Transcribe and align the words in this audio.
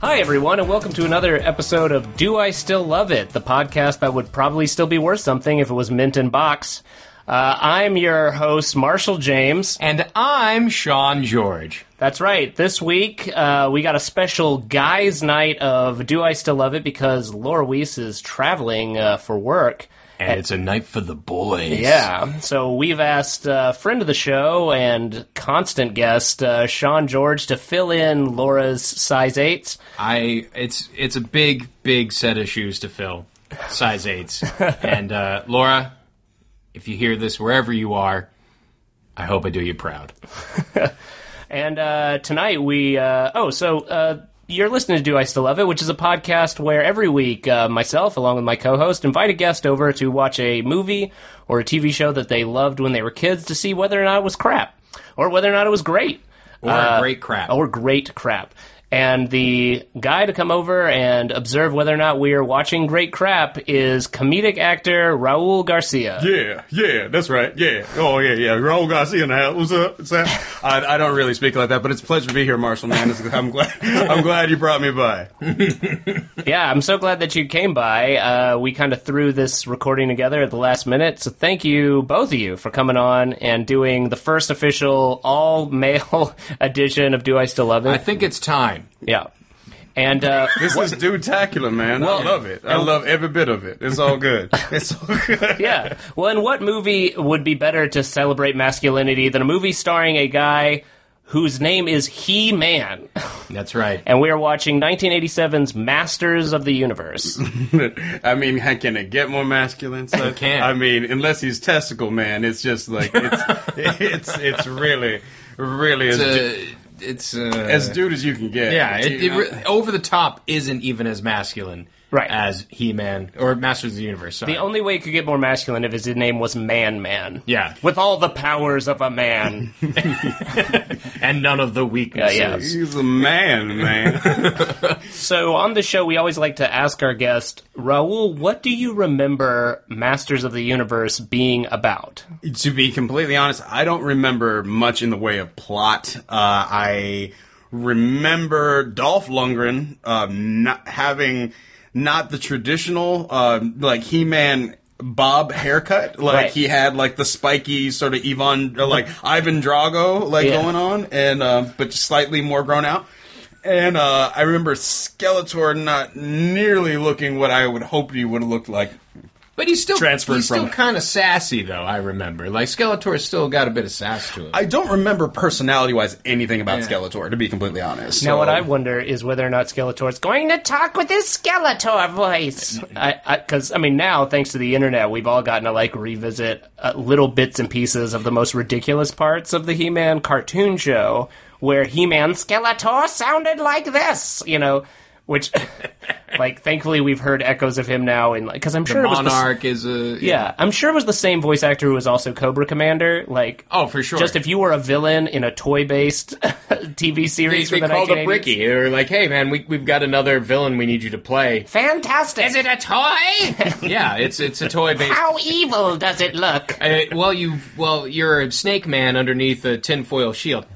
Hi, 0.00 0.20
everyone, 0.20 0.60
and 0.60 0.66
welcome 0.66 0.94
to 0.94 1.04
another 1.04 1.36
episode 1.36 1.92
of 1.92 2.16
Do 2.16 2.38
I 2.38 2.52
Still 2.52 2.82
Love 2.82 3.12
It, 3.12 3.28
the 3.28 3.40
podcast 3.42 3.98
that 3.98 4.14
would 4.14 4.32
probably 4.32 4.66
still 4.66 4.86
be 4.86 4.96
worth 4.96 5.20
something 5.20 5.58
if 5.58 5.68
it 5.68 5.74
was 5.74 5.90
mint 5.90 6.16
in 6.16 6.30
box. 6.30 6.82
Uh, 7.28 7.58
I'm 7.60 7.98
your 7.98 8.30
host, 8.30 8.74
Marshall 8.74 9.18
James. 9.18 9.76
And 9.78 10.10
I'm 10.16 10.70
Sean 10.70 11.24
George. 11.24 11.84
That's 11.98 12.18
right. 12.18 12.56
This 12.56 12.80
week, 12.80 13.30
uh, 13.30 13.68
we 13.70 13.82
got 13.82 13.94
a 13.94 14.00
special 14.00 14.56
guys' 14.56 15.22
night 15.22 15.58
of 15.58 16.06
Do 16.06 16.22
I 16.22 16.32
Still 16.32 16.54
Love 16.54 16.74
It 16.74 16.82
because 16.82 17.34
Laura 17.34 17.66
Weiss 17.66 17.98
is 17.98 18.22
traveling 18.22 18.96
uh, 18.96 19.18
for 19.18 19.38
work. 19.38 19.86
And 20.20 20.38
it's 20.38 20.50
a 20.50 20.58
night 20.58 20.84
for 20.84 21.00
the 21.00 21.14
boys. 21.14 21.80
Yeah. 21.80 22.40
So 22.40 22.74
we've 22.74 23.00
asked 23.00 23.46
a 23.48 23.72
friend 23.72 24.02
of 24.02 24.06
the 24.06 24.14
show 24.14 24.70
and 24.70 25.26
constant 25.34 25.94
guest, 25.94 26.42
uh, 26.42 26.66
Sean 26.66 27.08
George, 27.08 27.46
to 27.46 27.56
fill 27.56 27.90
in 27.90 28.36
Laura's 28.36 28.84
size 28.84 29.38
eights. 29.38 29.78
I 29.98 30.46
it's 30.54 30.88
it's 30.94 31.16
a 31.16 31.22
big, 31.22 31.68
big 31.82 32.12
set 32.12 32.36
of 32.36 32.48
shoes 32.48 32.80
to 32.80 32.90
fill. 32.90 33.24
Size 33.70 34.06
eights. 34.06 34.42
and 34.60 35.10
uh, 35.10 35.44
Laura, 35.46 35.94
if 36.74 36.86
you 36.86 36.96
hear 36.96 37.16
this 37.16 37.40
wherever 37.40 37.72
you 37.72 37.94
are, 37.94 38.28
I 39.16 39.24
hope 39.24 39.46
I 39.46 39.50
do 39.50 39.60
you 39.60 39.74
proud. 39.74 40.12
And 41.50 41.80
uh, 41.80 42.18
tonight 42.18 42.62
we 42.62 42.96
uh, 42.96 43.32
oh 43.34 43.50
so 43.50 43.80
uh, 43.80 44.24
you're 44.50 44.68
listening 44.68 44.98
to 44.98 45.02
Do 45.04 45.16
I 45.16 45.24
Still 45.24 45.44
Love 45.44 45.58
It, 45.58 45.66
which 45.66 45.82
is 45.82 45.88
a 45.88 45.94
podcast 45.94 46.58
where 46.58 46.82
every 46.82 47.08
week 47.08 47.46
uh, 47.48 47.68
myself, 47.68 48.16
along 48.16 48.36
with 48.36 48.44
my 48.44 48.56
co-host, 48.56 49.04
invite 49.04 49.30
a 49.30 49.34
guest 49.34 49.66
over 49.66 49.92
to 49.94 50.10
watch 50.10 50.40
a 50.40 50.62
movie 50.62 51.12
or 51.48 51.60
a 51.60 51.64
TV 51.64 51.92
show 51.92 52.12
that 52.12 52.28
they 52.28 52.44
loved 52.44 52.80
when 52.80 52.92
they 52.92 53.02
were 53.02 53.10
kids 53.10 53.46
to 53.46 53.54
see 53.54 53.74
whether 53.74 54.00
or 54.00 54.04
not 54.04 54.18
it 54.18 54.24
was 54.24 54.36
crap 54.36 54.78
or 55.16 55.30
whether 55.30 55.48
or 55.48 55.52
not 55.52 55.66
it 55.66 55.70
was 55.70 55.82
great 55.82 56.20
Or 56.62 56.70
Uh, 56.70 57.00
great 57.00 57.20
crap. 57.20 57.50
or 57.50 57.66
great 57.68 58.14
crap. 58.14 58.54
And 58.92 59.30
the 59.30 59.86
guy 59.98 60.26
to 60.26 60.32
come 60.32 60.50
over 60.50 60.88
and 60.88 61.30
observe 61.30 61.72
whether 61.72 61.94
or 61.94 61.96
not 61.96 62.18
we 62.18 62.32
are 62.32 62.42
watching 62.42 62.88
great 62.88 63.12
crap 63.12 63.68
is 63.68 64.08
comedic 64.08 64.58
actor 64.58 65.16
Raul 65.16 65.64
Garcia. 65.64 66.18
Yeah, 66.24 66.62
yeah, 66.70 67.06
that's 67.06 67.30
right. 67.30 67.56
Yeah. 67.56 67.86
Oh, 67.96 68.18
yeah, 68.18 68.34
yeah. 68.34 68.56
Raul 68.56 68.88
Garcia 68.88 69.22
in 69.22 69.28
the 69.28 69.36
house. 69.36 69.54
What's 69.54 69.72
up? 69.72 69.98
What's 69.98 70.12
up? 70.12 70.26
I, 70.64 70.84
I 70.84 70.98
don't 70.98 71.14
really 71.14 71.34
speak 71.34 71.54
like 71.54 71.68
that, 71.68 71.82
but 71.82 71.92
it's 71.92 72.02
a 72.02 72.04
pleasure 72.04 72.28
to 72.28 72.34
be 72.34 72.44
here, 72.44 72.58
Marshall, 72.58 72.88
man. 72.88 73.10
It's, 73.10 73.20
I'm 73.32 73.50
glad 73.50 73.72
I'm 73.82 74.22
glad 74.22 74.50
you 74.50 74.56
brought 74.56 74.80
me 74.80 74.90
by. 74.90 75.28
Yeah, 76.46 76.68
I'm 76.68 76.80
so 76.80 76.98
glad 76.98 77.20
that 77.20 77.34
you 77.36 77.46
came 77.46 77.74
by. 77.74 78.16
Uh, 78.16 78.58
we 78.58 78.72
kind 78.72 78.92
of 78.92 79.02
threw 79.02 79.32
this 79.32 79.66
recording 79.66 80.08
together 80.08 80.42
at 80.42 80.50
the 80.50 80.56
last 80.56 80.86
minute, 80.86 81.20
so 81.20 81.30
thank 81.30 81.64
you, 81.64 82.02
both 82.02 82.28
of 82.28 82.34
you, 82.34 82.56
for 82.56 82.70
coming 82.70 82.96
on 82.96 83.34
and 83.34 83.66
doing 83.66 84.08
the 84.08 84.16
first 84.16 84.50
official 84.50 85.20
all 85.22 85.66
male 85.66 86.34
edition 86.60 87.14
of 87.14 87.22
Do 87.22 87.36
I 87.36 87.44
Still 87.44 87.66
Love 87.66 87.86
It? 87.86 87.90
I 87.90 87.98
think 87.98 88.22
it's 88.22 88.40
time. 88.40 88.79
Yeah. 89.00 89.26
And 89.96 90.24
uh, 90.24 90.46
This 90.60 90.76
is 90.76 90.92
dude-tacular, 90.92 91.72
man. 91.72 92.02
I 92.02 92.22
love 92.22 92.46
it. 92.46 92.64
I 92.64 92.76
love 92.76 93.04
every 93.06 93.28
bit 93.28 93.48
of 93.48 93.64
it. 93.64 93.78
It's 93.80 93.98
all 93.98 94.16
good. 94.16 94.50
It's 94.70 94.92
all 94.94 95.16
good. 95.26 95.58
yeah. 95.58 95.96
Well, 96.14 96.30
and 96.30 96.42
what 96.42 96.62
movie 96.62 97.12
would 97.16 97.42
be 97.44 97.54
better 97.54 97.88
to 97.88 98.02
celebrate 98.04 98.54
masculinity 98.54 99.30
than 99.30 99.42
a 99.42 99.44
movie 99.44 99.72
starring 99.72 100.16
a 100.16 100.28
guy 100.28 100.84
whose 101.24 101.60
name 101.60 101.88
is 101.88 102.06
He 102.06 102.52
Man? 102.52 103.08
That's 103.50 103.74
right. 103.74 104.00
And 104.06 104.20
we 104.20 104.30
are 104.30 104.38
watching 104.38 104.80
1987's 104.80 105.74
Masters 105.74 106.52
of 106.52 106.64
the 106.64 106.72
Universe. 106.72 107.36
I 108.24 108.36
mean, 108.36 108.58
how 108.58 108.76
can 108.76 108.96
it 108.96 109.10
get 109.10 109.28
more 109.28 109.44
masculine? 109.44 110.06
So, 110.06 110.28
It 110.28 110.36
can't. 110.36 110.62
I 110.62 110.72
mean, 110.74 111.10
unless 111.10 111.40
he's 111.40 111.58
testicle 111.58 112.12
man, 112.12 112.44
it's 112.44 112.62
just 112.62 112.88
like 112.88 113.10
it's 113.14 113.42
it's 113.76 114.38
it's 114.38 114.66
really 114.68 115.20
really 115.56 116.08
It's 116.08 116.18
as, 116.20 116.36
uh, 116.36 116.74
it's 117.02 117.34
uh, 117.34 117.66
as 117.68 117.88
dude 117.88 118.12
as 118.12 118.24
you 118.24 118.34
can 118.34 118.50
get. 118.50 118.72
yeah, 118.72 118.98
it, 118.98 119.24
it, 119.24 119.66
over 119.66 119.90
the 119.90 119.98
top 119.98 120.42
isn't 120.46 120.82
even 120.82 121.06
as 121.06 121.22
masculine 121.22 121.88
Right. 122.10 122.28
as 122.30 122.66
He-Man 122.70 123.32
or 123.38 123.54
Masters 123.54 123.92
of 123.92 123.96
the 123.98 124.04
Universe. 124.04 124.36
Sorry. 124.36 124.52
The 124.52 124.58
only 124.58 124.80
way 124.80 124.96
it 124.96 125.02
could 125.02 125.12
get 125.12 125.26
more 125.26 125.38
masculine 125.38 125.84
if 125.84 125.92
his 125.92 126.06
name 126.08 126.40
was 126.40 126.56
Man 126.56 127.02
Man. 127.02 127.42
yeah, 127.46 127.74
With 127.82 127.98
all 127.98 128.16
the 128.18 128.28
powers 128.28 128.88
of 128.88 129.00
a 129.00 129.10
man. 129.10 129.72
and 131.20 131.42
none 131.42 131.60
of 131.60 131.74
the 131.74 131.86
weaknesses. 131.86 132.38
Yeah, 132.38 132.50
yeah. 132.50 132.58
He's 132.58 132.94
a 132.94 133.02
man, 133.02 133.76
man. 133.78 135.00
so 135.10 135.54
on 135.54 135.74
the 135.74 135.82
show, 135.82 136.04
we 136.04 136.16
always 136.16 136.38
like 136.38 136.56
to 136.56 136.72
ask 136.72 137.02
our 137.02 137.14
guest, 137.14 137.62
Raul, 137.76 138.36
what 138.36 138.62
do 138.62 138.70
you 138.70 138.94
remember 138.94 139.82
Masters 139.88 140.44
of 140.44 140.52
the 140.52 140.62
Universe 140.62 141.20
being 141.20 141.66
about? 141.70 142.24
to 142.54 142.70
be 142.70 142.92
completely 142.92 143.36
honest, 143.36 143.62
I 143.66 143.84
don't 143.84 144.02
remember 144.02 144.62
much 144.62 145.02
in 145.02 145.10
the 145.10 145.16
way 145.16 145.38
of 145.38 145.54
plot. 145.56 146.16
Uh, 146.16 146.22
I 146.28 147.32
remember 147.70 148.84
Dolph 148.84 149.28
Lundgren 149.28 149.96
not 150.04 150.88
having 150.88 151.52
not 151.94 152.30
the 152.30 152.38
traditional 152.38 153.26
uh, 153.30 153.60
like 153.78 154.02
He-Man 154.02 154.76
bob 154.98 155.52
haircut. 155.52 156.18
Like 156.18 156.34
Right. 156.34 156.50
he 156.50 156.66
had 156.66 156.94
like 156.94 157.16
the 157.16 157.24
spiky 157.24 157.90
sort 157.90 158.14
of 158.14 158.24
Ivan, 158.24 158.74
like 158.74 159.08
Ivan 159.24 159.62
Drago 159.62 160.28
like 160.28 160.46
Yeah. 160.46 160.62
going 160.62 160.76
on, 160.76 161.06
and 161.12 161.42
uh, 161.42 161.66
but 161.76 161.92
slightly 161.92 162.42
more 162.42 162.62
grown 162.62 162.84
out. 162.84 163.06
And 163.62 163.96
uh, 163.96 164.32
I 164.34 164.42
remember 164.42 164.74
Skeletor 164.74 165.76
not 165.76 166.16
nearly 166.16 166.96
looking 166.96 167.38
what 167.38 167.50
I 167.50 167.66
would 167.66 167.82
hope 167.82 168.12
he 168.12 168.24
would 168.24 168.40
have 168.42 168.50
looked 168.50 168.68
like. 168.70 168.90
But 169.60 169.68
he's 169.68 169.82
still 169.82 169.98
Transferred 169.98 170.36
he's 170.36 170.46
still 170.46 170.70
kind 170.70 170.96
of 170.96 171.02
sassy 171.02 171.64
though. 171.64 171.82
I 171.82 171.98
remember, 171.98 172.48
like 172.48 172.66
Skeletor's 172.66 173.26
still 173.26 173.50
got 173.50 173.68
a 173.68 173.70
bit 173.70 173.84
of 173.84 173.90
sass 173.90 174.32
to 174.32 174.46
him. 174.46 174.50
I 174.54 174.64
don't 174.64 174.88
remember 174.88 175.28
personality 175.28 175.92
wise 175.92 176.16
anything 176.24 176.62
about 176.62 176.78
Yeah. 176.78 176.86
Skeletor, 176.86 177.28
to 177.28 177.36
be 177.36 177.50
completely 177.50 177.82
honest. 177.82 178.24
Now, 178.24 178.30
So- 178.30 178.38
what 178.38 178.48
I 178.48 178.62
wonder 178.62 178.98
is 178.98 179.22
whether 179.22 179.46
or 179.46 179.50
not 179.50 179.66
Skeletor's 179.66 180.18
going 180.18 180.48
to 180.48 180.56
talk 180.56 180.96
with 180.96 181.10
his 181.10 181.26
Skeletor 181.26 182.08
voice. 182.08 182.78
Because, 182.78 183.70
I, 183.70 183.76
mean, 183.76 183.98
now, 183.98 184.24
thanks 184.24 184.52
to 184.52 184.58
the 184.58 184.76
internet, 184.76 185.10
we've 185.10 185.26
all 185.26 185.42
gotten 185.42 185.64
to, 185.64 185.72
like, 185.72 185.94
revisit 185.94 186.64
uh, 186.78 186.94
little 186.96 187.28
bits 187.28 187.60
and 187.60 187.68
pieces 187.68 188.14
of 188.14 188.24
the 188.24 188.32
most 188.32 188.54
ridiculous 188.54 189.10
parts 189.10 189.52
of 189.52 189.66
the 189.66 189.74
He 189.74 189.90
Man 189.90 190.20
cartoon 190.20 190.78
show, 190.78 191.28
where 191.58 191.84
He 191.84 192.06
Man 192.06 192.32
Skeletor 192.32 193.08
sounded 193.08 193.58
like 193.58 193.84
this, 193.84 194.42
you 194.46 194.58
know, 194.58 194.84
which, 195.30 195.52
like, 196.40 196.62
thankfully 196.62 197.00
we've 197.00 197.20
heard 197.20 197.40
echoes 197.40 197.78
of 197.78 197.86
him 197.86 198.04
now, 198.04 198.34
in 198.34 198.48
because 198.52 198.74
I'm 198.74 198.82
the 198.82 198.90
sure 198.90 199.04
it 199.04 199.08
was 199.08 199.18
the, 199.18 199.22
Monarch 199.22 199.64
is 199.64 199.86
a 199.86 200.18
yeah, 200.20 200.52
I'm 200.58 200.72
sure 200.72 200.90
it 200.90 200.94
was 200.94 201.04
the 201.04 201.12
same 201.12 201.40
voice 201.40 201.62
actor 201.62 201.86
who 201.86 201.94
was 201.94 202.08
also 202.08 202.32
Cobra 202.32 202.66
Commander. 202.66 203.24
Like, 203.28 203.64
Oh, 203.70 203.86
for 203.86 204.02
sure. 204.02 204.18
just 204.18 204.34
if 204.34 204.48
you 204.48 204.58
were 204.58 204.72
a 204.72 204.78
villain 204.78 205.28
in 205.28 205.44
a 205.44 205.54
toy-based 205.54 206.40
TV 206.40 207.30
series 207.30 207.70
they 207.70 207.78
from 207.78 207.88
the 207.88 207.94
called 207.94 208.10
up 208.10 208.16
1980s. 208.18 208.26
Ricky. 208.26 208.58
They 208.66 208.74
were 208.74 208.90
like, 208.90 209.08
"Hey, 209.08 209.28
man, 209.28 209.50
we 209.50 209.64
we've 209.68 209.84
got 209.84 210.02
another 210.02 210.40
villain 210.40 210.78
we 210.78 210.86
need 210.86 211.04
you 211.04 211.10
to 211.10 211.18
play." 211.18 211.62
Fantastic! 211.62 212.46
Is 212.46 212.56
it 212.56 212.66
a 212.66 212.76
toy? 212.76 213.86
yeah, 213.88 214.16
it's 214.16 214.40
it's 214.40 214.60
a 214.62 214.68
toy 214.68 214.96
based. 214.96 215.12
How 215.12 215.38
evil 215.38 215.96
does 215.96 216.20
it 216.20 216.34
look? 216.34 216.76
Uh, 216.80 217.02
well, 217.12 217.32
you 217.32 217.58
well, 217.76 218.08
you're 218.08 218.40
a 218.40 218.50
snake 218.50 218.88
man 218.88 219.16
underneath 219.16 219.64
a 219.64 219.78
tinfoil 219.78 220.32
shield. 220.32 220.66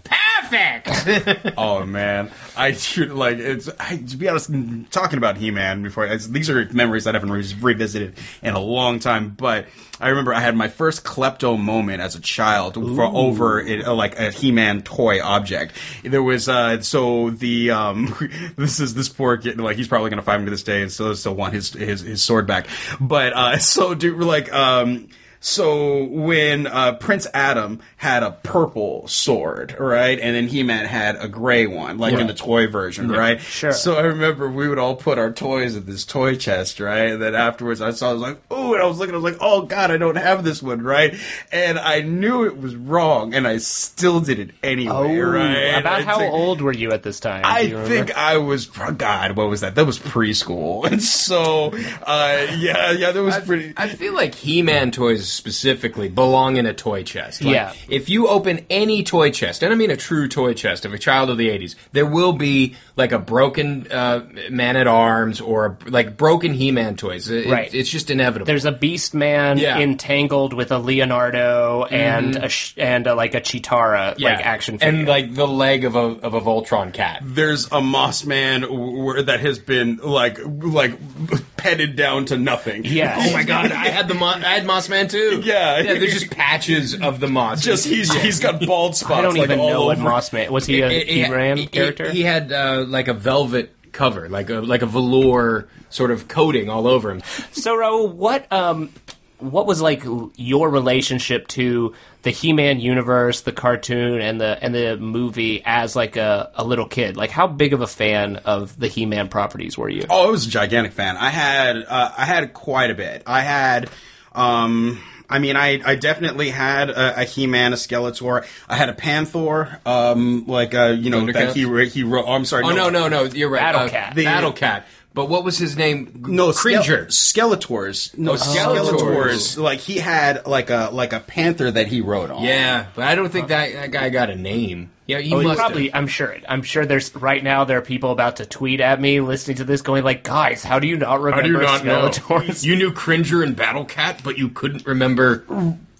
Perfect. 0.50 1.54
Oh 1.56 1.84
man, 1.84 2.30
I 2.56 2.72
should 2.72 3.12
like 3.12 3.38
it's. 3.38 3.68
I, 3.78 3.96
to 3.96 4.16
be 4.16 4.28
honest, 4.28 4.50
talking 4.90 5.18
about 5.18 5.36
He-Man 5.36 5.82
before 5.82 6.06
it's, 6.06 6.26
these 6.26 6.50
are 6.50 6.68
memories 6.72 7.04
that 7.04 7.14
I 7.14 7.18
haven't 7.18 7.30
re- 7.30 7.54
revisited 7.60 8.18
in 8.42 8.54
a 8.54 8.58
long 8.58 8.98
time. 8.98 9.30
But 9.30 9.66
I 10.00 10.08
remember 10.08 10.34
I 10.34 10.40
had 10.40 10.56
my 10.56 10.68
first 10.68 11.04
klepto 11.04 11.58
moment 11.58 12.00
as 12.00 12.16
a 12.16 12.20
child 12.20 12.74
for 12.74 13.04
over 13.04 13.60
it, 13.60 13.86
uh, 13.86 13.94
like 13.94 14.18
a 14.18 14.30
He-Man 14.30 14.82
toy 14.82 15.22
object. 15.22 15.74
There 16.02 16.22
was 16.22 16.48
uh, 16.48 16.82
so 16.82 17.30
the 17.30 17.70
um, 17.70 18.14
this 18.56 18.80
is 18.80 18.94
this 18.94 19.08
poor 19.08 19.36
kid 19.36 19.60
like 19.60 19.76
he's 19.76 19.88
probably 19.88 20.10
gonna 20.10 20.22
find 20.22 20.42
me 20.42 20.46
to 20.46 20.50
this 20.50 20.64
day 20.64 20.82
and 20.82 20.90
still 20.90 21.14
still 21.14 21.34
want 21.34 21.54
his 21.54 21.72
his 21.72 22.00
his 22.00 22.22
sword 22.22 22.46
back. 22.46 22.66
But 23.00 23.32
uh, 23.32 23.58
so 23.58 23.94
dude, 23.94 24.18
like 24.20 24.52
um. 24.52 25.08
So 25.44 26.04
when 26.04 26.66
uh, 26.66 26.94
Prince 26.94 27.26
Adam 27.34 27.80
had 27.98 28.22
a 28.22 28.30
purple 28.30 29.06
sword, 29.08 29.76
right, 29.78 30.18
and 30.18 30.34
then 30.34 30.48
He-Man 30.48 30.86
had 30.86 31.16
a 31.16 31.28
gray 31.28 31.66
one, 31.66 31.98
like 31.98 32.14
in 32.14 32.26
the 32.26 32.32
toy 32.32 32.66
version, 32.66 33.12
right? 33.12 33.38
Sure. 33.42 33.72
So 33.72 33.94
I 33.94 34.00
remember 34.00 34.48
we 34.48 34.66
would 34.66 34.78
all 34.78 34.96
put 34.96 35.18
our 35.18 35.32
toys 35.32 35.76
in 35.76 35.84
this 35.84 36.06
toy 36.06 36.36
chest, 36.36 36.80
right? 36.80 37.10
And 37.10 37.20
then 37.20 37.34
afterwards, 37.34 37.82
I 37.82 37.90
saw, 37.90 38.08
I 38.08 38.12
was 38.14 38.22
like, 38.22 38.52
"Ooh!" 38.52 38.72
And 38.72 38.82
I 38.82 38.86
was 38.86 38.98
looking, 38.98 39.14
I 39.14 39.18
was 39.18 39.32
like, 39.32 39.42
"Oh 39.42 39.66
God, 39.66 39.90
I 39.90 39.98
don't 39.98 40.16
have 40.16 40.44
this 40.44 40.62
one, 40.62 40.80
right?" 40.80 41.14
And 41.52 41.78
I 41.78 42.00
knew 42.00 42.46
it 42.46 42.56
was 42.56 42.74
wrong, 42.74 43.34
and 43.34 43.46
I 43.46 43.58
still 43.58 44.20
did 44.20 44.38
it 44.38 44.50
anyway, 44.62 44.94
oh, 45.20 45.30
right? 45.30 45.74
Oh, 45.74 45.78
about 45.80 46.00
I 46.00 46.02
how 46.04 46.18
think- 46.20 46.32
old 46.32 46.62
were 46.62 46.72
you 46.72 46.92
at 46.92 47.02
this 47.02 47.20
time? 47.20 47.42
I 47.44 47.68
think 47.68 48.16
I 48.16 48.38
was 48.38 48.70
oh, 48.80 48.92
God. 48.92 49.36
What 49.36 49.50
was 49.50 49.60
that? 49.60 49.74
That 49.74 49.84
was 49.84 49.98
preschool, 49.98 50.86
and 50.90 51.02
so 51.02 51.66
uh, 51.74 52.46
yeah, 52.56 52.92
yeah, 52.92 53.12
that 53.12 53.22
was 53.22 53.36
pretty. 53.40 53.74
I 53.76 53.88
feel 53.88 54.14
like 54.14 54.34
He-Man 54.34 54.90
toys 54.90 55.33
specifically 55.34 56.08
belong 56.08 56.56
in 56.56 56.66
a 56.66 56.74
toy 56.74 57.02
chest. 57.02 57.42
Like, 57.44 57.54
Yeah. 57.54 57.72
If 57.88 58.08
you 58.08 58.28
open 58.28 58.66
any 58.70 59.02
toy 59.02 59.30
chest, 59.30 59.62
and 59.62 59.72
I 59.72 59.76
mean 59.76 59.90
a 59.90 59.96
true 59.96 60.28
toy 60.28 60.54
chest 60.54 60.84
of 60.84 60.92
a 60.94 60.98
child 60.98 61.30
of 61.30 61.36
the 61.38 61.48
80s, 61.48 61.74
there 61.92 62.06
will 62.06 62.32
be 62.32 62.76
like 62.96 63.12
a 63.12 63.18
broken 63.18 63.90
uh, 63.90 64.20
Man 64.50 64.76
at 64.76 64.86
Arms 64.86 65.40
or 65.40 65.66
a, 65.86 65.90
like 65.90 66.16
broken 66.16 66.52
He-Man 66.54 66.96
toys. 66.96 67.28
It- 67.30 67.44
Right. 67.46 67.72
It's 67.74 67.90
just 67.90 68.10
inevitable. 68.10 68.46
There's 68.46 68.64
a 68.64 68.72
Beast 68.72 69.14
Man 69.14 69.58
Yeah. 69.58 69.78
entangled 69.78 70.54
with 70.54 70.72
a 70.72 70.78
Leonardo 70.78 71.84
and 71.84 72.36
a 72.36 72.48
sh- 72.48 72.74
and 72.76 73.06
a, 73.06 73.14
like 73.14 73.34
a 73.34 73.40
Cheetara 73.40 74.14
Yeah. 74.18 74.34
like 74.36 74.46
action 74.46 74.78
figure. 74.78 74.98
and 75.00 75.08
like 75.08 75.34
the 75.34 75.46
leg 75.46 75.84
of 75.84 75.96
a 75.96 75.98
of 75.98 76.34
a 76.34 76.40
Voltron 76.40 76.92
cat. 76.92 77.20
There's 77.22 77.70
a 77.72 77.80
Moss 77.80 78.24
Man 78.24 78.62
where 78.62 79.22
that 79.22 79.40
has 79.40 79.58
been 79.58 79.96
like 80.02 80.38
like 80.44 80.92
petted 81.56 81.96
down 81.96 82.26
to 82.26 82.36
nothing. 82.38 82.84
Yeah. 82.84 83.14
Oh 83.18 83.32
my 83.32 83.42
god, 83.42 83.72
I 83.72 83.88
had 83.88 84.08
the 84.08 84.14
Mo- 84.14 84.26
I 84.26 84.54
had 84.54 84.66
Moss 84.66 84.88
Man 84.88 85.08
too. 85.08 85.23
Yeah. 85.44 85.78
yeah. 85.80 85.94
There's 85.94 86.12
just 86.20 86.30
patches 86.30 87.00
of 87.00 87.20
the 87.20 87.28
Moss. 87.28 87.62
Just 87.62 87.86
he's 87.86 88.12
he's 88.12 88.40
got 88.40 88.64
bald 88.64 88.96
spots. 88.96 89.12
I 89.18 89.22
don't 89.22 89.34
like, 89.34 89.44
even 89.44 89.60
all 89.60 89.68
know 89.70 89.84
what 89.86 89.98
over. 89.98 90.08
Moss 90.08 90.32
Man 90.32 90.52
was. 90.52 90.66
He 90.66 90.80
a 90.80 90.88
It- 90.88 91.08
it- 91.08 91.26
He-Ram 91.26 91.56
he- 91.58 91.66
character? 91.66 92.10
He 92.10 92.22
had 92.22 92.52
uh, 92.52 92.84
like 92.86 93.08
a 93.08 93.14
velvet 93.14 93.74
cover, 93.92 94.28
like 94.28 94.50
a 94.50 94.54
like 94.60 94.82
a 94.82 94.86
velour 94.86 95.68
sort 95.90 96.10
of 96.10 96.26
coating 96.28 96.68
all 96.68 96.86
over 96.86 97.10
him. 97.10 97.22
So, 97.52 97.76
Raul, 97.76 98.12
what 98.12 98.52
um, 98.52 98.90
what 99.38 99.66
was 99.66 99.80
like 99.82 100.02
your 100.36 100.70
relationship 100.70 101.46
to 101.48 101.94
the 102.22 102.30
He-Man 102.30 102.80
universe, 102.80 103.42
the 103.42 103.52
cartoon, 103.52 104.20
and 104.20 104.40
the 104.40 104.58
and 104.60 104.74
the 104.74 104.96
movie 104.96 105.62
as 105.64 105.94
like 105.94 106.16
a, 106.16 106.50
a 106.54 106.64
little 106.64 106.88
kid? 106.88 107.16
Like, 107.16 107.30
how 107.30 107.46
big 107.46 107.72
of 107.74 107.82
a 107.82 107.86
fan 107.86 108.36
of 108.36 108.78
the 108.78 108.88
He-Man 108.88 109.28
properties 109.28 109.76
were 109.76 109.88
you? 109.88 110.06
Oh, 110.08 110.28
I 110.28 110.30
was 110.30 110.46
a 110.46 110.50
gigantic 110.50 110.92
fan. 110.92 111.16
I 111.16 111.28
had 111.30 111.76
uh, 111.76 112.12
I 112.16 112.24
had 112.24 112.52
quite 112.54 112.90
a 112.90 112.94
bit. 112.94 113.22
I 113.26 113.40
had 113.42 113.90
um 114.32 115.00
I 115.28 115.38
mean, 115.38 115.56
I, 115.56 115.80
I 115.84 115.94
definitely 115.94 116.50
had 116.50 116.90
a, 116.90 117.20
a 117.22 117.24
He-Man, 117.24 117.72
a 117.72 117.76
Skeletor. 117.76 118.46
I 118.68 118.76
had 118.76 118.88
a 118.90 118.92
Panther, 118.92 119.80
um, 119.86 120.46
like 120.46 120.74
uh, 120.74 120.88
you 120.88 121.10
know 121.10 121.24
that 121.26 121.34
Thundercats? 121.34 121.54
he 121.54 121.64
re- 121.64 121.88
he 121.88 122.02
wrote. 122.02 122.26
Oh, 122.26 122.32
I'm 122.32 122.44
sorry. 122.44 122.64
Oh 122.64 122.72
no 122.74 122.90
no 122.90 123.08
no, 123.08 123.24
you're 123.24 123.48
right. 123.48 123.60
Battle 123.60 123.82
Uh, 123.82 123.88
Cat. 123.88 124.14
The- 124.14 124.24
Battle 124.24 124.52
Cat. 124.52 124.86
But 125.14 125.28
what 125.28 125.44
was 125.44 125.56
his 125.56 125.76
name? 125.76 126.24
No, 126.26 126.52
Cringer. 126.52 127.06
Skeletors. 127.06 128.18
No, 128.18 128.32
Oh, 128.32 128.34
Skeletors. 128.34 129.56
Like 129.56 129.78
he 129.78 129.98
had 129.98 130.46
like 130.46 130.70
a 130.70 130.90
like 130.92 131.12
a 131.12 131.20
panther 131.20 131.70
that 131.70 131.86
he 131.86 132.00
wrote 132.00 132.30
on. 132.30 132.42
Yeah, 132.42 132.86
but 132.96 133.04
I 133.04 133.14
don't 133.14 133.30
think 133.30 133.48
that, 133.48 133.72
that 133.74 133.90
guy 133.92 134.08
got 134.10 134.30
a 134.30 134.34
name. 134.34 134.90
Yeah, 135.06 135.18
he 135.18 135.32
Oh, 135.34 135.38
he 135.38 135.54
probably. 135.54 135.84
have. 135.90 135.94
I'm 135.94 136.06
sure. 136.08 136.34
I'm 136.48 136.62
sure. 136.62 136.84
There's 136.86 137.14
right 137.14 137.42
now. 137.44 137.64
There 137.64 137.78
are 137.78 137.82
people 137.82 138.10
about 138.10 138.36
to 138.36 138.46
tweet 138.46 138.80
at 138.80 139.00
me 139.00 139.20
listening 139.20 139.58
to 139.58 139.64
this, 139.64 139.82
going 139.82 140.02
like, 140.02 140.24
"Guys, 140.24 140.64
how 140.64 140.78
do 140.78 140.88
you 140.88 140.96
not 140.96 141.20
remember 141.20 141.36
How 141.42 141.42
do 141.46 141.52
you 141.52 141.60
not 141.60 141.84
know? 141.84 142.08
Skeletors?" 142.08 142.64
You 142.64 142.76
knew 142.76 142.92
Cringer 142.92 143.42
and 143.42 143.54
Battle 143.54 143.84
Cat, 143.84 144.22
but 144.24 144.38
you 144.38 144.48
couldn't 144.48 144.86
remember 144.86 145.44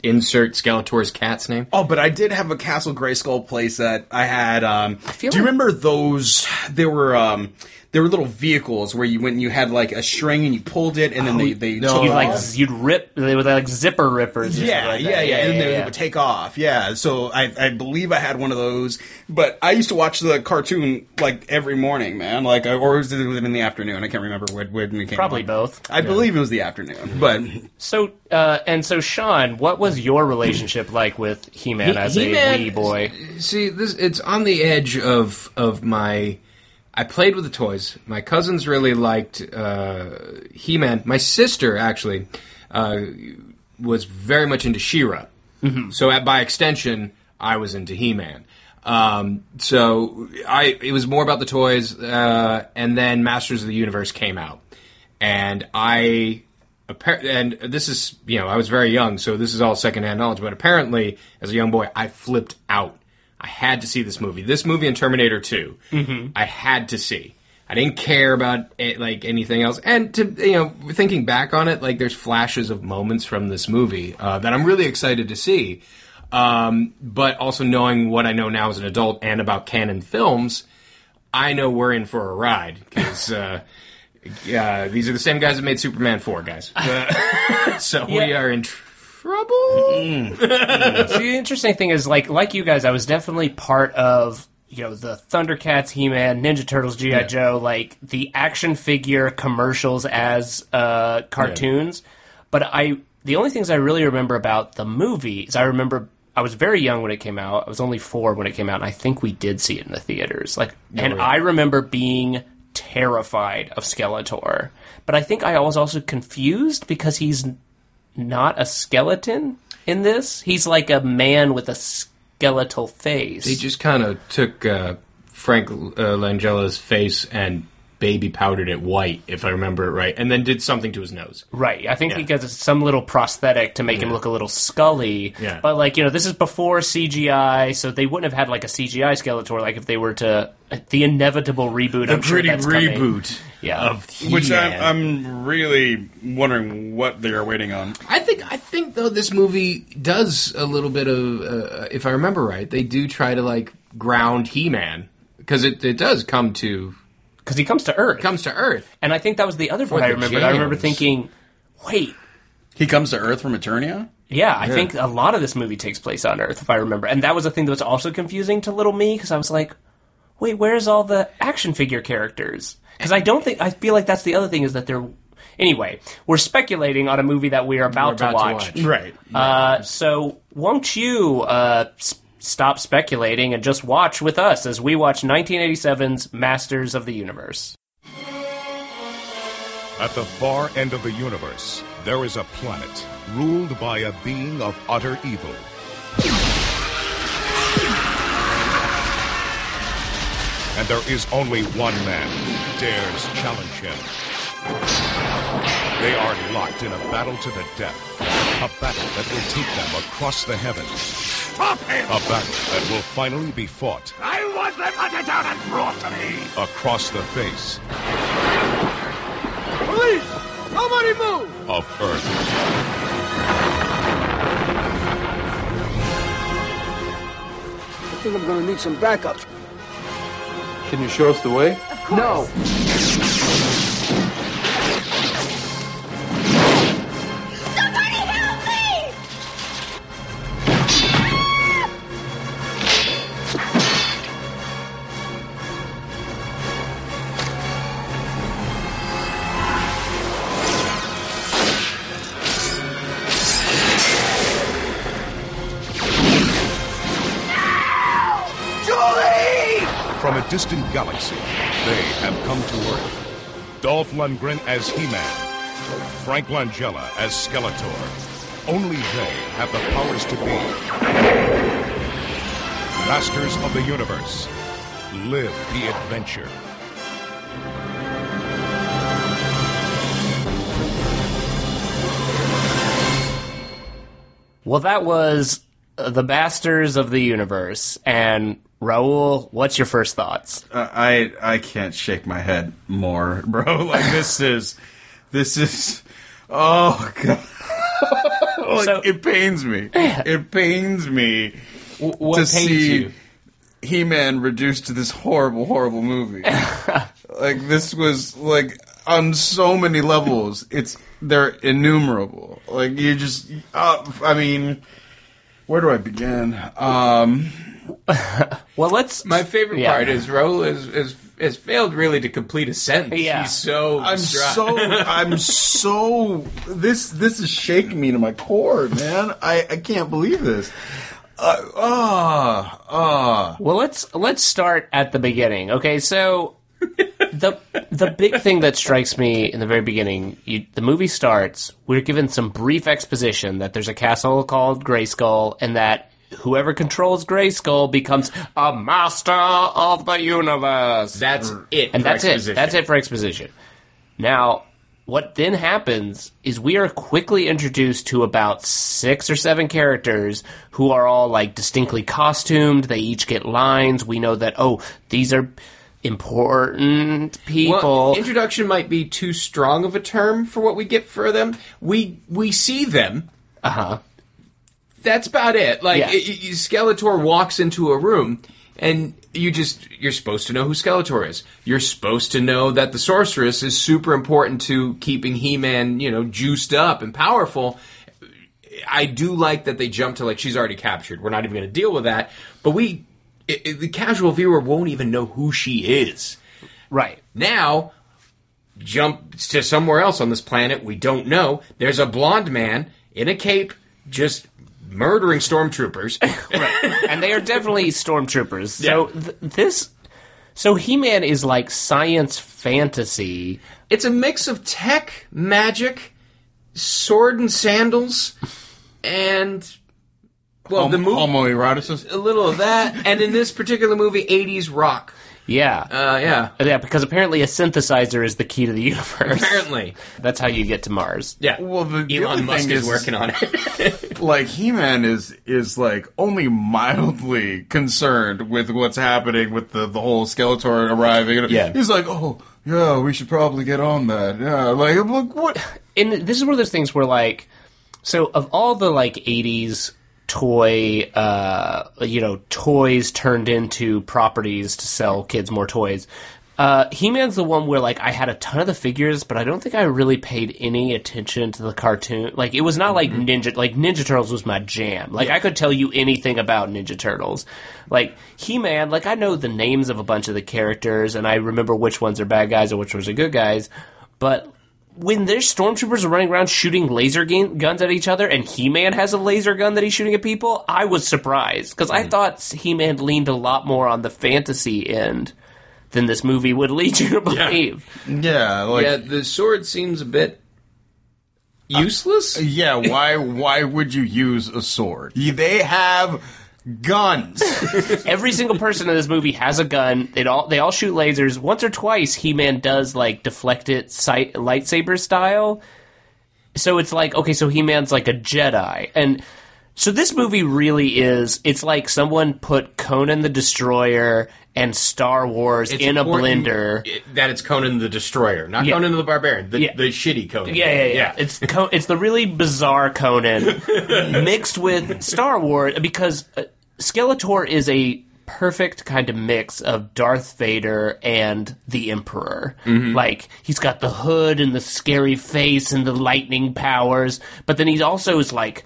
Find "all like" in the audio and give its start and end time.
361.07-361.55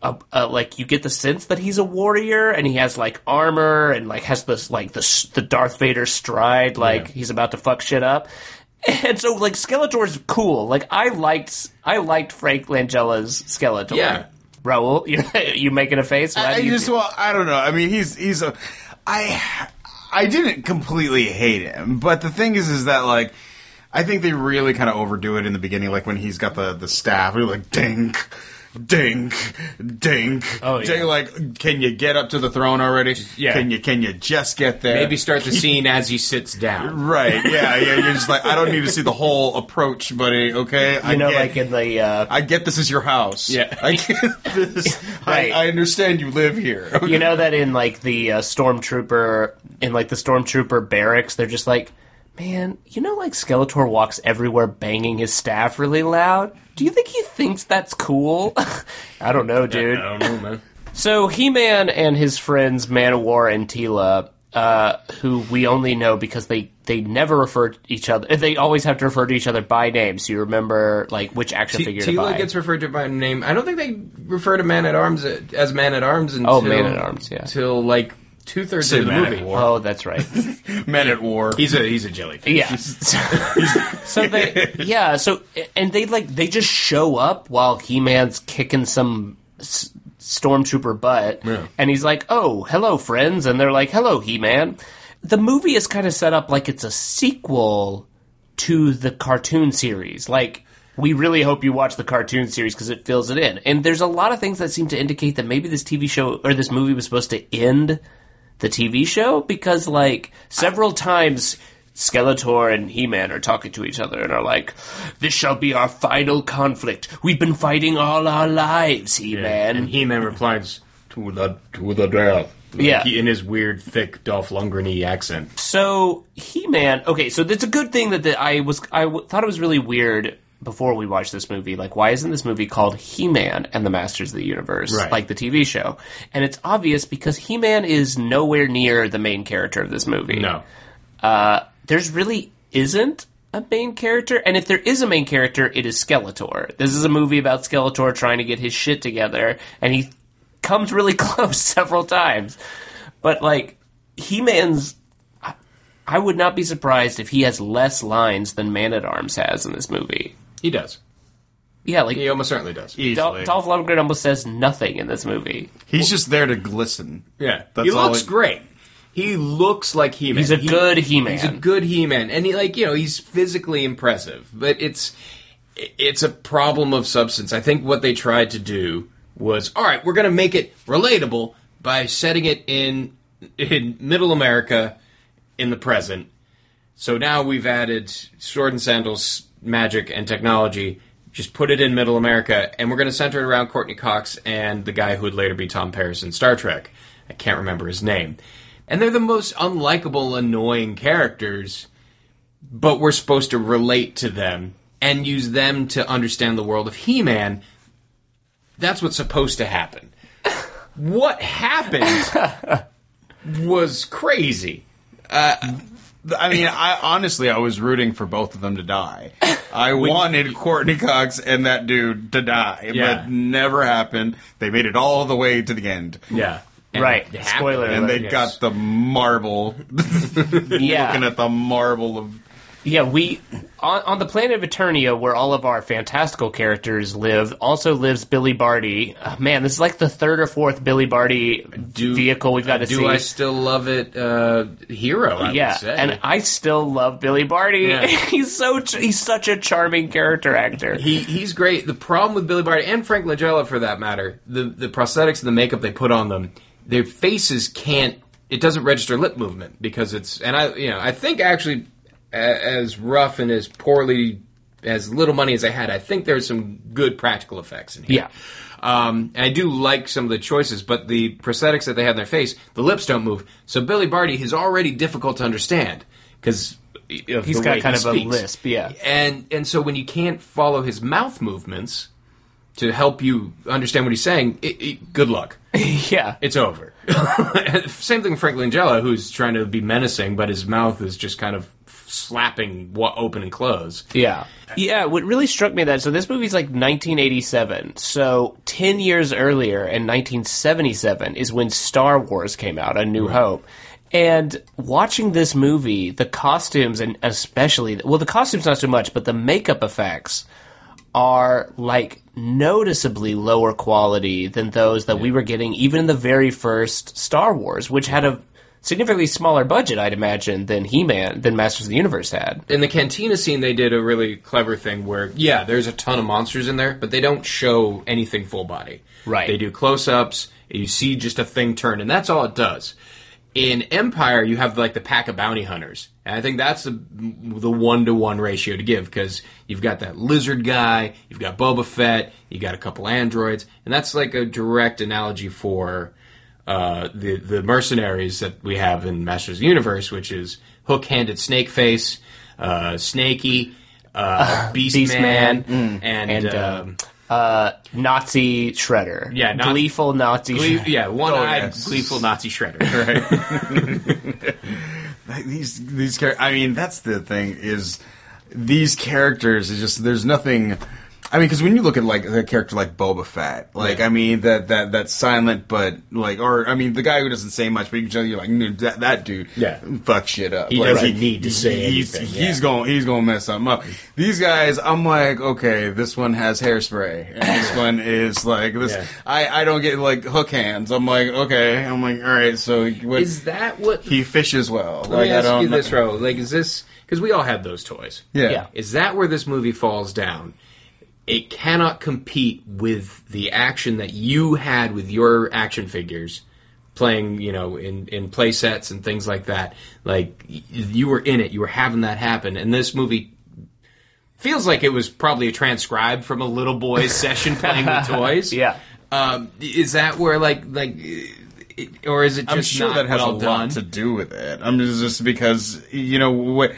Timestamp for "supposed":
107.04-107.30, 203.12-203.52, 209.14-209.58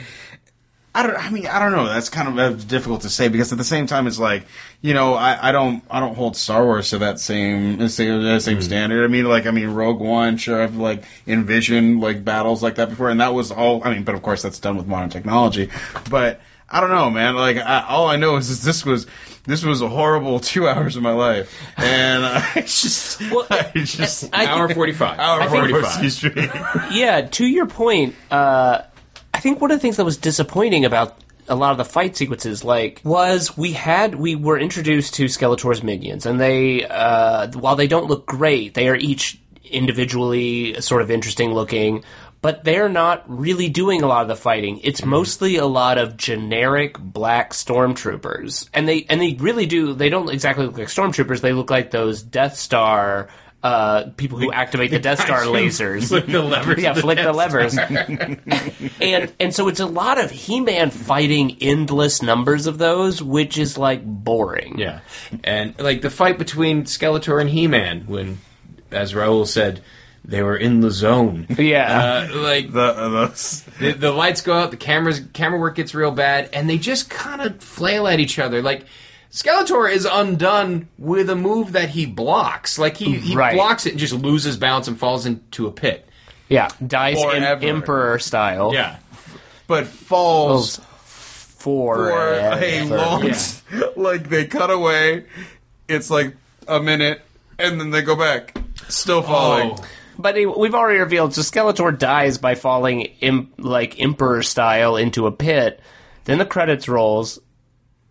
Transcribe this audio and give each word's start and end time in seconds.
I 0.93 1.05
don't. 1.05 1.17
I 1.17 1.31
mean, 1.31 1.47
I 1.47 1.61
don't 1.61 1.71
know. 1.71 1.87
That's 1.87 2.09
kind 2.09 2.29
of 2.29 2.39
uh, 2.39 2.65
difficult 2.67 3.03
to 3.03 3.11
say 3.11 3.29
because 3.29 3.53
at 3.53 3.59
the 3.59 3.65
same 3.65 3.87
time, 3.87 4.09
it's 4.09 4.19
like 4.19 4.45
you 4.83 4.93
know, 4.93 5.15
I, 5.15 5.51
I 5.51 5.53
don't. 5.53 5.85
I 5.89 6.01
don't 6.01 6.17
hold 6.17 6.37
Star 6.37 6.65
Wars 6.65 6.91
to 6.91 6.99
that 6.99 7.21
same 7.21 7.89
same, 7.89 8.25
that 8.25 8.43
same 8.43 8.61
standard. 8.61 9.05
I 9.05 9.09
mean, 9.09 9.25
like, 9.25 9.47
I 9.47 9.53
mean, 9.53 9.69
Rogue 9.69 10.01
One. 10.01 10.37
Sure, 10.37 10.61
I've 10.61 10.77
like 10.77 11.05
envisioned 11.29 12.01
like 12.01 12.25
battles 12.25 12.61
like 12.63 12.75
that 12.77 12.89
before, 12.89 13.09
and 13.09 13.21
that 13.21 13.33
was 13.35 13.53
all. 13.53 13.85
I 13.85 13.95
mean, 13.95 14.03
but 14.03 14.17
of 14.17 14.23
course, 14.23 14.43
that's 14.43 14.59
done 14.59 14.77
with 14.77 14.87
modern 14.89 15.11
technology. 15.11 15.71
But 16.11 16.41
I 16.69 16.81
don't 16.81 16.91
know, 16.91 17.09
man. 17.11 17.37
Like, 17.37 17.57
I, 17.59 17.85
all 17.89 18.09
I 18.09 18.17
know 18.17 18.37
is 18.37 18.49
that 18.61 18.67
this 18.67 18.85
was 18.85 19.07
this 19.45 19.65
was 19.65 19.83
a 19.83 19.89
horrible 19.89 20.41
two 20.41 20.67
hours 20.69 20.97
of 20.97 21.03
my 21.03 21.13
life, 21.13 21.57
and 21.77 22.25
I 22.25 22.53
just, 22.63 23.21
Well, 23.31 23.47
I 23.49 23.71
just 23.75 24.31
I- 24.35 24.47
Hour 24.47 24.69
45. 24.69 25.19
hour 25.19 25.49
45. 25.49 26.93
Yeah, 26.93 27.23
to 27.23 27.47
your 27.47 27.67
point, 27.67 28.15
uh, 28.31 28.83
I 29.41 29.43
think 29.43 29.59
one 29.59 29.71
of 29.71 29.79
the 29.79 29.81
things 29.81 29.97
that 29.97 30.05
was 30.05 30.19
disappointing 30.19 30.85
about 30.85 31.17
a 31.49 31.55
lot 31.55 31.73
of 31.73 31.79
the 31.79 31.85
fight 31.87 32.15
sequences, 32.15 32.63
like, 32.63 33.01
was 33.05 33.57
we 33.57 33.73
had 33.73 34.15
we 34.15 34.35
were 34.35 34.59
introduced 34.59 35.15
to 35.15 35.25
Skeletor's 35.25 35.83
minions, 35.83 36.27
and 36.27 36.39
they, 36.39 36.85
uh, 36.85 37.51
while 37.53 37.75
they 37.75 37.87
don't 37.87 38.07
look 38.07 38.27
great, 38.27 38.75
they 38.75 38.91
are 38.91 38.95
each 38.95 39.41
individually 39.65 40.83
sort 40.83 41.01
of 41.01 41.11
interesting 41.11 41.55
looking. 41.55 42.05
But 42.43 42.65
they're 42.65 42.91
not 42.91 43.25
really 43.29 43.71
doing 43.71 44.03
a 44.03 44.07
lot 44.07 44.21
of 44.21 44.29
the 44.29 44.37
fighting. 44.37 44.81
It's 44.85 45.03
mostly 45.03 45.57
a 45.57 45.65
lot 45.65 45.97
of 45.97 46.19
generic 46.19 46.99
black 46.99 47.55
stormtroopers, 47.55 48.69
and 48.75 48.87
they 48.87 49.07
and 49.09 49.19
they 49.23 49.39
really 49.41 49.65
do. 49.65 49.95
They 49.95 50.11
don't 50.11 50.29
exactly 50.29 50.67
look 50.67 50.77
like 50.77 50.89
stormtroopers. 50.89 51.41
They 51.41 51.55
look 51.55 51.71
like 51.71 51.91
those 51.91 52.23
Death 52.23 52.59
Star 52.59 53.31
uh, 53.63 54.05
people 54.17 54.39
who 54.39 54.51
activate 54.53 54.91
the 54.91 54.99
Death 54.99 55.21
Star 55.21 55.41
lasers. 55.45 56.09
Flick 56.09 56.27
the 56.27 56.43
levers. 56.43 56.79
Yeah, 56.83 56.93
the 56.95 57.01
flick 57.03 57.19
the 57.19 57.33
levers. 57.33 57.77
And 59.01 59.33
and 59.41 59.55
so 59.55 59.69
it's 59.69 59.81
a 59.81 59.87
lot 59.87 60.19
of 60.23 60.31
He-Man 60.31 60.91
fighting 60.91 61.59
endless 61.61 62.23
numbers 62.23 62.67
of 62.67 62.79
those, 62.79 63.23
which 63.23 63.59
is 63.59 63.79
like 63.79 64.03
boring. 64.05 64.79
Yeah, 64.79 65.01
and 65.45 65.79
like 65.79 66.03
the 66.03 66.11
fight 66.11 66.39
between 66.39 66.85
Skeletor 66.85 67.41
and 67.41 67.49
He-Man, 67.49 68.05
when, 68.07 68.39
as 68.91 69.13
Raul 69.15 69.47
said, 69.47 69.81
they 70.25 70.43
were 70.43 70.57
in 70.57 70.81
the 70.81 70.91
zone. 70.91 71.47
Yeah. 71.59 72.29
uh, 72.33 72.37
like 72.39 72.71
The, 72.73 72.81
uh, 72.83 73.09
those- 73.09 73.63
the, 73.79 73.93
the 73.93 74.11
lights 74.13 74.43
go 74.43 74.53
out, 74.55 74.71
the 74.71 74.77
cameras 74.77 75.21
camera 75.33 75.59
work 75.59 75.77
gets 75.77 75.95
real 75.95 76.11
bad, 76.11 76.51
and 76.53 76.69
they 76.69 76.79
just 76.79 77.09
kind 77.09 77.41
of 77.41 77.63
flail 77.63 78.07
at 78.07 78.21
each 78.21 78.39
other. 78.39 78.61
Like 78.63 78.85
Skeletor 79.31 79.91
is 79.93 80.07
undone 80.11 80.89
with 80.99 81.31
a 81.31 81.37
move 81.37 81.73
that 81.73 81.89
he 81.89 82.07
blocks. 82.07 82.79
Like 82.79 82.97
he, 82.97 83.17
he 83.19 83.37
Right. 83.37 83.55
blocks 83.55 83.87
it 83.87 83.91
and 83.91 83.99
just 84.01 84.13
loses 84.15 84.57
balance 84.57 84.89
and 84.89 84.99
falls 84.99 85.27
into 85.27 85.67
a 85.67 85.71
pit. 85.73 86.07
Yeah, 86.49 86.69
dies 86.85 87.23
in 87.23 87.45
Emperor 87.45 88.19
style. 88.19 88.73
Yeah, 88.75 88.97
but 89.69 89.87
falls 89.87 90.79
For, 90.79 92.09
for 92.09 92.11
a 92.11 92.85
long, 92.87 93.33
like 93.97 94.29
they 94.29 94.47
cut 94.47 94.71
away. 94.71 95.27
It's 95.87 96.11
like 96.11 96.35
a 96.67 96.81
minute, 96.81 97.21
and 97.59 97.81
then 97.81 97.91
they 97.91 98.03
go 98.03 98.17
back, 98.17 98.57
still 98.89 99.23
falling. 99.23 99.77
Oh. 99.79 99.85
But 100.19 100.35
we've 100.35 100.75
already 100.75 100.99
revealed, 100.99 101.35
so 101.35 101.41
Skeletor 101.43 101.97
dies 101.97 102.39
by 102.39 102.55
falling 102.57 103.03
im- 103.21 103.53
like 103.57 104.01
Emperor 104.01 104.43
style 104.43 104.97
into 104.97 105.27
a 105.29 105.33
pit. 105.33 105.81
Then 106.25 106.39
the 106.39 106.45
credits 106.47 106.89
rolls, 106.89 107.39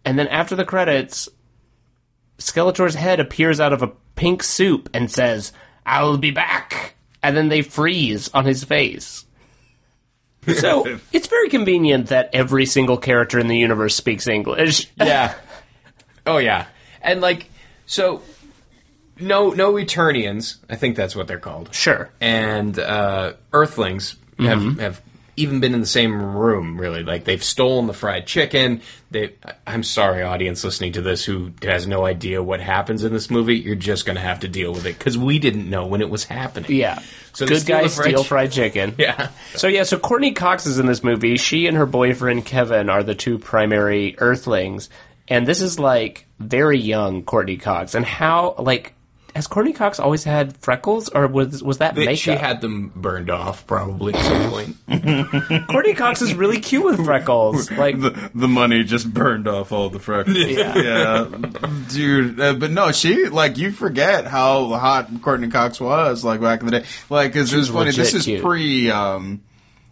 and 0.09 0.17
then 0.17 0.27
after 0.27 0.55
the 0.55 0.65
credits, 0.65 1.29
Skeletor's 2.39 2.95
head 2.95 3.19
appears 3.19 3.59
out 3.59 3.73
of 3.73 3.83
a 3.83 3.91
pink 4.15 4.41
soup 4.41 4.89
and 4.95 5.09
says, 5.11 5.53
"I'll 5.85 6.17
be 6.17 6.31
back." 6.31 6.95
And 7.21 7.37
then 7.37 7.47
they 7.47 7.61
freeze 7.61 8.31
on 8.33 8.43
his 8.45 8.63
face. 8.63 9.23
So 10.55 10.97
it's 11.13 11.27
very 11.27 11.49
convenient 11.49 12.07
that 12.07 12.31
every 12.33 12.65
single 12.65 12.97
character 12.97 13.37
in 13.37 13.47
the 13.47 13.57
universe 13.57 13.93
speaks 13.93 14.27
English. 14.27 14.89
yeah. 14.97 15.35
Oh 16.25 16.39
yeah, 16.39 16.65
and 17.03 17.21
like 17.21 17.45
so, 17.85 18.23
no 19.19 19.51
no 19.51 19.73
Eternians. 19.73 20.57
I 20.67 20.75
think 20.75 20.95
that's 20.95 21.15
what 21.15 21.27
they're 21.27 21.37
called. 21.37 21.75
Sure. 21.75 22.09
and 22.19 22.79
uh, 22.79 23.33
Earthlings 23.53 24.15
have, 24.39 24.79
have 24.79 25.01
even 25.39 25.59
been 25.59 25.73
in 25.73 25.79
the 25.79 25.87
same 25.87 26.13
room, 26.35 26.79
really. 26.79 27.03
Like 27.03 27.23
they've 27.23 27.43
stolen 27.43 27.87
the 27.87 27.93
fried 27.93 28.27
chicken. 28.27 28.81
They, 29.09 29.35
I'm 29.65 29.83
sorry, 29.83 30.21
audience 30.23 30.63
listening 30.63 30.93
to 30.93 31.01
this 31.01 31.23
who 31.23 31.51
has 31.63 31.87
no 31.87 32.05
idea 32.05 32.43
what 32.43 32.59
happens 32.59 33.03
in 33.03 33.13
this 33.13 33.29
movie. 33.29 33.57
You're 33.57 33.75
just 33.75 34.05
going 34.05 34.17
to 34.17 34.21
have 34.21 34.41
to 34.41 34.47
deal 34.47 34.71
with 34.71 34.85
it 34.85 34.97
because 34.97 35.17
we 35.17 35.39
didn't 35.39 35.69
know 35.69 35.87
when 35.87 36.01
it 36.01 36.09
was 36.09 36.23
happening. 36.25 36.71
Yeah. 36.71 36.99
So 37.33 37.47
Good 37.47 37.65
guys 37.65 37.95
fried 37.95 38.09
steal 38.09 38.23
chi- 38.23 38.27
fried 38.27 38.51
chicken. 38.51 38.95
Yeah. 38.99 39.29
So 39.55 39.67
yeah, 39.67 39.83
so 39.83 39.97
Courteney 39.97 40.33
Cox 40.33 40.65
is 40.65 40.77
in 40.77 40.85
this 40.85 41.03
movie. 41.03 41.37
She 41.37 41.67
and 41.67 41.77
her 41.77 41.85
boyfriend 41.85 42.45
Kevin 42.45 42.89
are 42.89 43.01
the 43.01 43.15
two 43.15 43.39
primary 43.39 44.15
Earthlings, 44.17 44.89
and 45.27 45.47
this 45.47 45.61
is 45.61 45.79
like 45.79 46.25
very 46.37 46.79
young 46.79 47.23
Courteney 47.23 47.57
Cox. 47.57 47.95
And 47.95 48.05
how 48.05 48.55
like 48.59 48.93
has 49.35 49.47
Courteney 49.47 49.73
Cox 49.73 49.99
always 49.99 50.23
had 50.23 50.57
freckles, 50.57 51.09
or 51.09 51.27
was 51.27 51.63
was 51.63 51.77
that 51.79 51.95
They- 51.95 52.05
makeup? 52.05 52.17
She 52.19 52.31
had 52.31 52.61
them 52.61 52.91
burned 52.95 53.29
off 53.29 53.67
probably 53.67 54.13
at 54.13 54.23
some 54.23 54.49
point. 54.51 55.67
Courteney 55.69 55.93
Cox 55.93 56.21
is 56.21 56.33
really 56.33 56.59
cute 56.59 56.83
with 56.83 57.05
freckles. 57.05 57.69
Like 57.79 57.99
the, 57.99 58.31
the 58.35 58.47
money 58.47 58.83
just 58.83 59.11
burned 59.11 59.47
off 59.47 59.71
all 59.71 59.89
the 59.89 59.99
freckles. 59.99 60.35
Yeah. 60.37 60.75
yeah, 60.77 61.27
dude. 61.89 62.39
Uh, 62.39 62.53
but 62.53 62.71
no, 62.71 62.91
she 62.91 63.27
like 63.27 63.57
you 63.57 63.71
forget 63.71 64.25
how 64.27 64.67
hot 64.67 65.09
Courteney 65.21 65.49
Cox 65.49 65.79
was 65.79 66.23
like 66.23 66.41
back 66.41 66.59
in 66.61 66.65
the 66.65 66.79
day. 66.79 66.85
Like, 67.09 67.33
cause 67.33 67.53
it 67.53 67.57
was 67.57 67.69
funny. 67.69 67.91
This 67.91 68.13
is 68.13 68.25
cute. 68.25 68.41
pre, 68.41 68.91
um, 68.91 69.41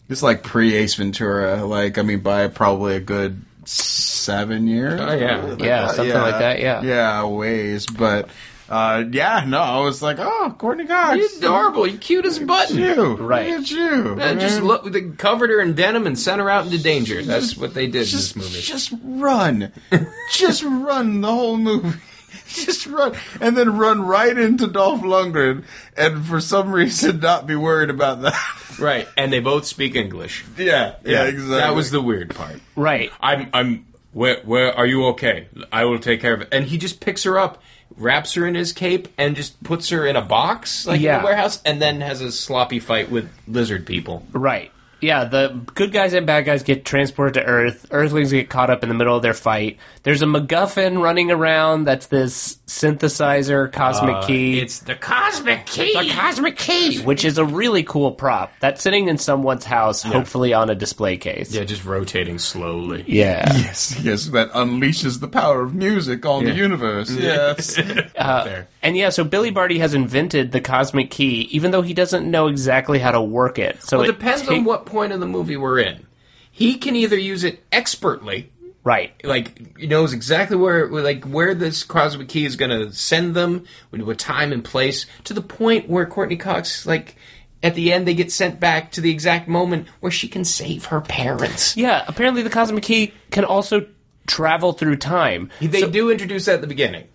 this 0.08 0.19
is 0.19 0.23
like 0.23 0.43
pre 0.43 0.73
Ace 0.76 0.95
Ventura. 0.95 1.63
Like, 1.65 1.97
I 1.97 2.02
mean, 2.02 2.19
by 2.19 2.47
probably 2.47 2.95
a 2.95 3.00
good 3.00 3.41
seven 3.65 4.67
years. 4.67 5.00
Oh, 5.00 5.13
yeah. 5.13 5.56
Yeah, 5.58 5.82
that. 5.88 5.95
something 5.95 6.15
like 6.15 6.39
that, 6.39 6.60
yeah. 6.60 6.82
yeah, 6.82 7.26
ways. 7.26 7.86
But 7.86 8.30
uh, 8.69 9.03
yeah, 9.12 9.43
no, 9.47 9.60
I 9.60 9.80
was 9.82 10.01
like, 10.01 10.17
oh, 10.19 10.56
Courteney 10.58 10.88
Cox, 10.88 11.17
You're 11.17 11.38
adorable. 11.38 11.88
You're 11.88 11.97
cute 11.99 12.25
as 12.25 12.38
a 12.38 12.45
button. 12.45 12.77
You, 12.77 13.15
Right. 13.15 13.49
Look 13.51 13.60
at 13.62 13.71
you. 13.71 14.17
Uh, 14.19 14.36
just 14.36 14.62
look, 14.62 14.91
they 14.91 15.10
covered 15.10 15.49
her 15.49 15.62
in 15.62 15.73
denim 15.75 16.06
and 16.08 16.17
sent 16.19 16.41
her 16.41 16.49
out 16.49 16.65
into 16.65 16.82
danger. 16.82 17.21
That's 17.21 17.49
Just- 17.49 17.58
what 17.62 17.73
they 17.73 17.88
did 17.88 18.06
just, 18.06 18.36
in 18.36 18.41
this 18.41 18.51
movie. 18.51 18.62
Just 18.62 18.93
run. 19.03 19.71
just 20.32 20.63
run 20.63 21.21
the 21.21 21.32
whole 21.32 21.58
movie. 21.58 21.97
Just 22.49 22.88
run. 22.88 23.13
And 23.41 23.58
then 23.58 23.77
run 23.77 24.01
right 24.01 24.38
into 24.38 24.67
Dolph 24.67 25.01
Lundgren 25.01 25.65
and 25.97 26.25
for 26.25 26.39
some 26.39 26.71
reason 26.71 27.19
not 27.19 27.45
be 27.47 27.56
worried 27.56 27.89
about 27.89 28.21
that. 28.21 28.36
Right, 28.80 29.08
and 29.17 29.34
they 29.34 29.39
both 29.39 29.65
speak 29.65 29.95
English. 29.95 30.45
yeah, 30.56 30.97
yeah, 31.03 31.23
exactly. 31.23 31.56
That 31.56 31.73
was 31.73 31.89
the 31.89 31.99
weird 31.99 32.36
part. 32.36 32.60
right. 32.75 33.12
I'm, 33.19 33.49
I'm. 33.51 33.88
Where, 34.13 34.39
where 34.43 34.71
are 34.71 34.86
you? 34.86 35.08
Okay, 35.08 35.47
I 35.71 35.86
will 35.86 35.97
take 35.97 36.21
care 36.21 36.36
of 36.36 36.41
it. 36.41 36.49
And 36.51 36.63
he 36.63 36.77
just 36.77 36.99
picks 36.99 37.23
her 37.23 37.39
up, 37.39 37.63
wraps 37.98 38.34
her 38.36 38.46
in 38.48 38.56
his 38.56 38.74
cape, 38.74 39.08
and 39.18 39.36
just 39.36 39.62
puts 39.64 39.90
her 39.90 40.06
in 40.06 40.16
a 40.16 40.22
box, 40.22 40.86
like 40.86 41.02
in 41.02 41.08
a 41.08 41.24
warehouse, 41.24 41.62
and 41.66 41.82
then 41.82 42.02
has 42.02 42.22
a 42.22 42.32
sloppy 42.32 42.80
fight 42.80 43.10
with 43.10 43.30
lizard 43.48 43.86
people. 43.86 44.26
Right. 44.32 44.72
Yeah, 45.00 45.26
the 45.26 45.60
good 45.76 45.92
guys 45.92 46.14
and 46.14 46.26
bad 46.26 46.46
guys 46.46 46.64
get 46.64 46.84
transported 46.86 47.36
to 47.36 47.44
Earth. 47.44 47.88
Earthlings 47.92 48.32
get 48.32 48.50
caught 48.50 48.70
up 48.70 48.84
in 48.84 48.90
the 48.90 48.96
middle 48.96 49.16
of 49.16 49.22
their 49.22 49.34
fight. 49.36 49.78
There's 50.04 50.22
a 50.22 50.26
MacGuffin 50.26 51.02
running 51.02 51.30
around 51.32 51.84
that's 51.84 52.08
this 52.08 52.58
synthesizer 52.68 53.72
cosmic 53.72 54.24
key. 54.26 54.60
Uh, 54.60 54.64
It's 54.64 54.80
the 54.80 54.96
cosmic 54.96 55.66
key. 55.66 55.94
the 55.94 56.10
cosmic 56.14 56.58
key, 56.58 57.00
which 57.02 57.26
is 57.26 57.38
a 57.38 57.46
really 57.46 57.84
cool 57.84 58.12
prop 58.12 58.54
that's 58.60 58.82
sitting 58.82 59.08
in 59.08 59.18
someone's 59.18 59.66
house, 59.66 60.02
hopefully 60.04 60.54
on 60.54 60.70
a 60.70 60.76
display 60.76 61.18
case. 61.18 61.54
yeah, 61.54 61.64
just 61.64 61.86
rotating 61.86 62.40
slowly. 62.40 63.04
Yeah. 63.08 63.54
Yes, 63.68 64.00
yes, 64.02 64.26
that 64.28 64.52
unleashes 64.54 65.20
the 65.20 65.28
power 65.28 65.62
of 65.62 65.74
music 65.76 66.26
on 66.26 66.46
the 66.46 66.54
universe. 66.54 67.12
Yes. 67.12 67.78
Uh, 68.18 68.44
there. 68.46 68.68
and 68.82 68.96
yeah, 68.98 69.10
so 69.10 69.24
Billy 69.24 69.52
Barty 69.52 69.80
has 69.80 69.94
invented 69.94 70.52
the 70.52 70.60
cosmic 70.62 71.12
key, 71.12 71.42
even 71.52 71.72
though 71.72 71.82
he 71.82 71.94
doesn't 71.94 72.30
know 72.30 72.48
exactly 72.48 72.98
how 73.00 73.12
to 73.12 73.22
work 73.22 73.60
it. 73.60 73.84
So 73.84 73.98
Well, 73.98 74.06
it 74.06 74.10
it 74.10 74.14
depends 74.20 74.42
take- 74.44 74.52
on 74.60 74.64
what 74.64 74.86
point 74.88 75.13
of 75.13 75.19
the 75.19 75.26
movie 75.28 75.58
we're 75.58 75.80
in. 75.80 76.06
He 76.52 76.76
can 76.78 76.95
either 76.95 77.17
use 77.17 77.43
it 77.43 77.63
expertly, 77.71 78.52
Right. 78.84 79.13
like 79.23 79.78
he 79.78 79.86
knows 79.88 80.13
exactly 80.13 80.58
where 80.58 80.88
like 80.89 81.26
where 81.26 81.54
this 81.54 81.84
cosmic 81.84 82.30
key 82.30 82.45
is 82.45 82.56
going 82.56 82.71
to 82.71 82.91
send 82.93 83.36
them 83.36 83.65
a 83.93 84.15
time 84.15 84.54
and 84.54 84.63
place 84.63 85.06
to 85.26 85.34
the 85.34 85.41
point 85.41 85.88
where 85.89 86.06
Courteney 86.06 86.38
Cox 86.38 86.86
like 86.86 87.15
at 87.62 87.76
the 87.76 87.91
end 87.93 88.08
they 88.08 88.13
get 88.15 88.32
sent 88.32 88.60
back 88.60 88.91
to 88.93 89.02
the 89.02 89.12
exact 89.12 89.47
moment 89.47 89.88
where 90.00 90.12
she 90.12 90.28
can 90.30 90.45
save 90.45 90.86
her 90.86 91.02
parents. 91.02 91.76
Yeah. 91.78 92.04
Apparently, 92.08 92.41
the 92.43 92.50
cosmic 92.50 92.84
key 92.84 93.13
can 93.30 93.43
also 93.45 93.88
travel 94.26 94.73
through 94.73 94.95
time. 94.97 95.50
They 95.62 95.82
So- 95.82 95.89
do 95.89 96.10
introduce 96.12 96.45
that 96.45 96.56
at 96.56 96.62
the 96.62 96.67
beginning. 96.67 97.06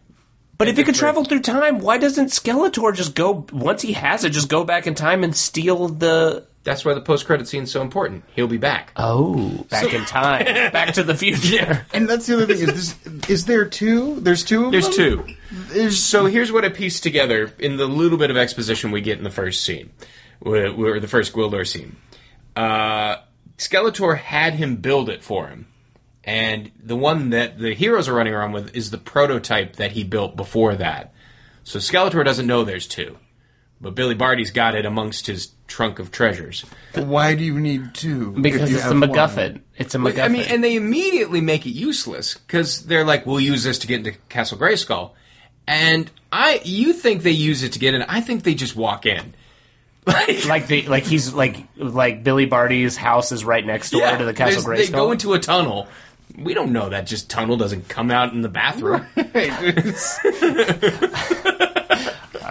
But 0.59 0.69
if 0.69 0.79
it 0.79 0.85
could 0.85 0.95
travel 0.95 1.25
through 1.25 1.41
time, 1.41 1.81
why 1.81 1.99
doesn't 1.99 2.27
Skeletor 2.29 2.95
just 2.95 3.15
go 3.17 3.47
once 3.53 3.83
he 3.83 3.93
has 3.95 4.23
it, 4.25 4.31
just 4.31 4.49
go 4.49 4.63
back 4.63 4.87
in 4.87 4.95
time 4.95 5.25
and 5.25 5.35
steal 5.35 5.89
the? 5.89 6.45
That's 6.65 6.85
why 6.85 6.95
the 6.95 7.01
post 7.01 7.27
credit 7.27 7.49
scene 7.49 7.65
is 7.65 7.73
so 7.73 7.83
important. 7.83 8.25
He'll 8.37 8.47
be 8.47 8.59
back. 8.59 8.93
Oh, 8.97 9.65
back 9.69 9.93
in 9.93 10.05
time, 10.05 10.45
back 10.73 10.95
to 10.95 11.03
the 11.03 11.15
future. 11.15 11.85
and 11.93 12.09
that's 12.09 12.27
the 12.27 12.37
other 12.37 12.47
thing. 12.47 12.69
Is, 12.69 12.95
this, 12.95 13.29
is 13.29 13.45
there 13.47 13.65
two? 13.65 14.21
There's 14.21 14.45
two 14.45 14.67
of 14.67 14.73
There's 14.73 14.85
them? 14.85 14.95
two. 14.95 15.35
There's 15.51 15.99
So 15.99 16.27
here's 16.27 16.53
what 16.53 16.65
I 16.65 16.69
pieced 16.69 17.03
together 17.03 17.53
in 17.59 17.77
the 17.77 17.87
little 17.87 18.17
bit 18.19 18.31
of 18.31 18.37
exposition 18.37 18.93
we 18.93 19.01
get 19.01 19.19
in 19.19 19.25
the 19.25 19.31
first 19.31 19.65
scene, 19.65 19.91
or 20.41 20.67
or 20.67 21.01
the 21.01 21.09
first 21.09 21.33
Gwildor 21.33 21.67
scene. 21.67 21.97
Uh, 22.55 23.17
Skeletor 23.59 24.17
had 24.17 24.55
him 24.55 24.77
build 24.77 25.09
it 25.09 25.23
for 25.25 25.49
him, 25.49 25.67
and 26.23 26.71
the 26.83 26.97
one 26.97 27.31
that 27.31 27.59
the 27.59 27.75
heroes 27.75 28.09
are 28.09 28.15
running 28.15 28.35
around 28.35 28.53
with 28.53 28.77
is 28.77 28.91
the 28.91 28.99
prototype 28.99 29.77
that 29.77 29.91
he 29.93 30.05
built 30.05 30.37
before 30.37 30.77
that. 30.77 31.13
So 31.65 31.79
Skeletor 31.79 32.25
doesn't 32.25 32.47
know 32.47 32.65
there's 32.65 32.87
two, 32.87 33.17
but 33.83 33.97
Billy 33.97 34.15
Barty's 34.15 34.53
got 34.53 34.77
it 34.77 34.87
amongst 34.87 35.27
his 35.27 35.51
trunk 35.67 35.99
of 35.99 36.13
treasures. 36.13 36.65
Why 36.95 37.35
do 37.35 37.43
you 37.43 37.59
need 37.59 37.95
two? 37.95 38.31
Because 38.31 38.73
it's 38.73 38.85
the 38.85 38.95
have 38.95 39.01
one? 39.01 39.11
MacGuffin. 39.11 39.61
It's 39.77 39.95
a 39.95 39.99
MacGuffin. 39.99 40.23
I 40.25 40.29
mean, 40.29 40.45
and 40.49 40.63
they 40.63 40.77
immediately 40.77 41.41
make 41.41 41.67
it 41.67 41.73
useless 41.73 42.35
because 42.35 42.85
they're 42.85 43.05
like, 43.05 43.27
"We'll 43.27 43.41
use 43.41 43.65
this 43.65 43.81
to 43.81 43.89
get 43.89 44.07
into 44.07 44.13
Castle 44.29 44.57
Grayskull," 44.57 45.11
and 45.67 46.09
I, 46.31 46.61
you 46.65 46.93
think 46.93 47.23
they 47.23 47.33
use 47.33 47.65
it 47.65 47.73
to 47.73 47.81
get 47.81 47.95
in? 47.95 48.03
I 48.03 48.21
think 48.21 48.45
they 48.45 48.55
just 48.55 48.77
walk 48.77 49.05
in. 49.05 49.35
Like, 50.05 50.47
like 50.47 50.67
the 50.67 50.83
like 50.89 51.05
he's 51.05 51.33
like 51.33 51.65
like 51.77 52.25
Billy 52.25 52.47
Barty's 52.47 52.97
house 52.97 53.31
is 53.31 53.45
right 53.45 53.65
next 53.65 53.91
door 53.91 54.01
to 54.01 54.25
the 54.25 54.35
Castle 54.35 54.65
there's- 54.65 54.89
Grayskull. 54.89 54.91
They 54.91 54.93
go 54.93 55.13
into 55.13 55.33
a 55.35 55.39
tunnel. 55.39 55.87
We 56.37 56.55
don't 56.55 56.73
know 56.73 56.89
that 56.89 57.07
just 57.07 57.31
tunnel 57.31 57.57
doesn't 57.57 57.89
come 57.89 58.11
out 58.11 58.33
in 58.33 58.41
the 58.41 58.49
bathroom. 58.49 59.07
Uh, 59.17 59.23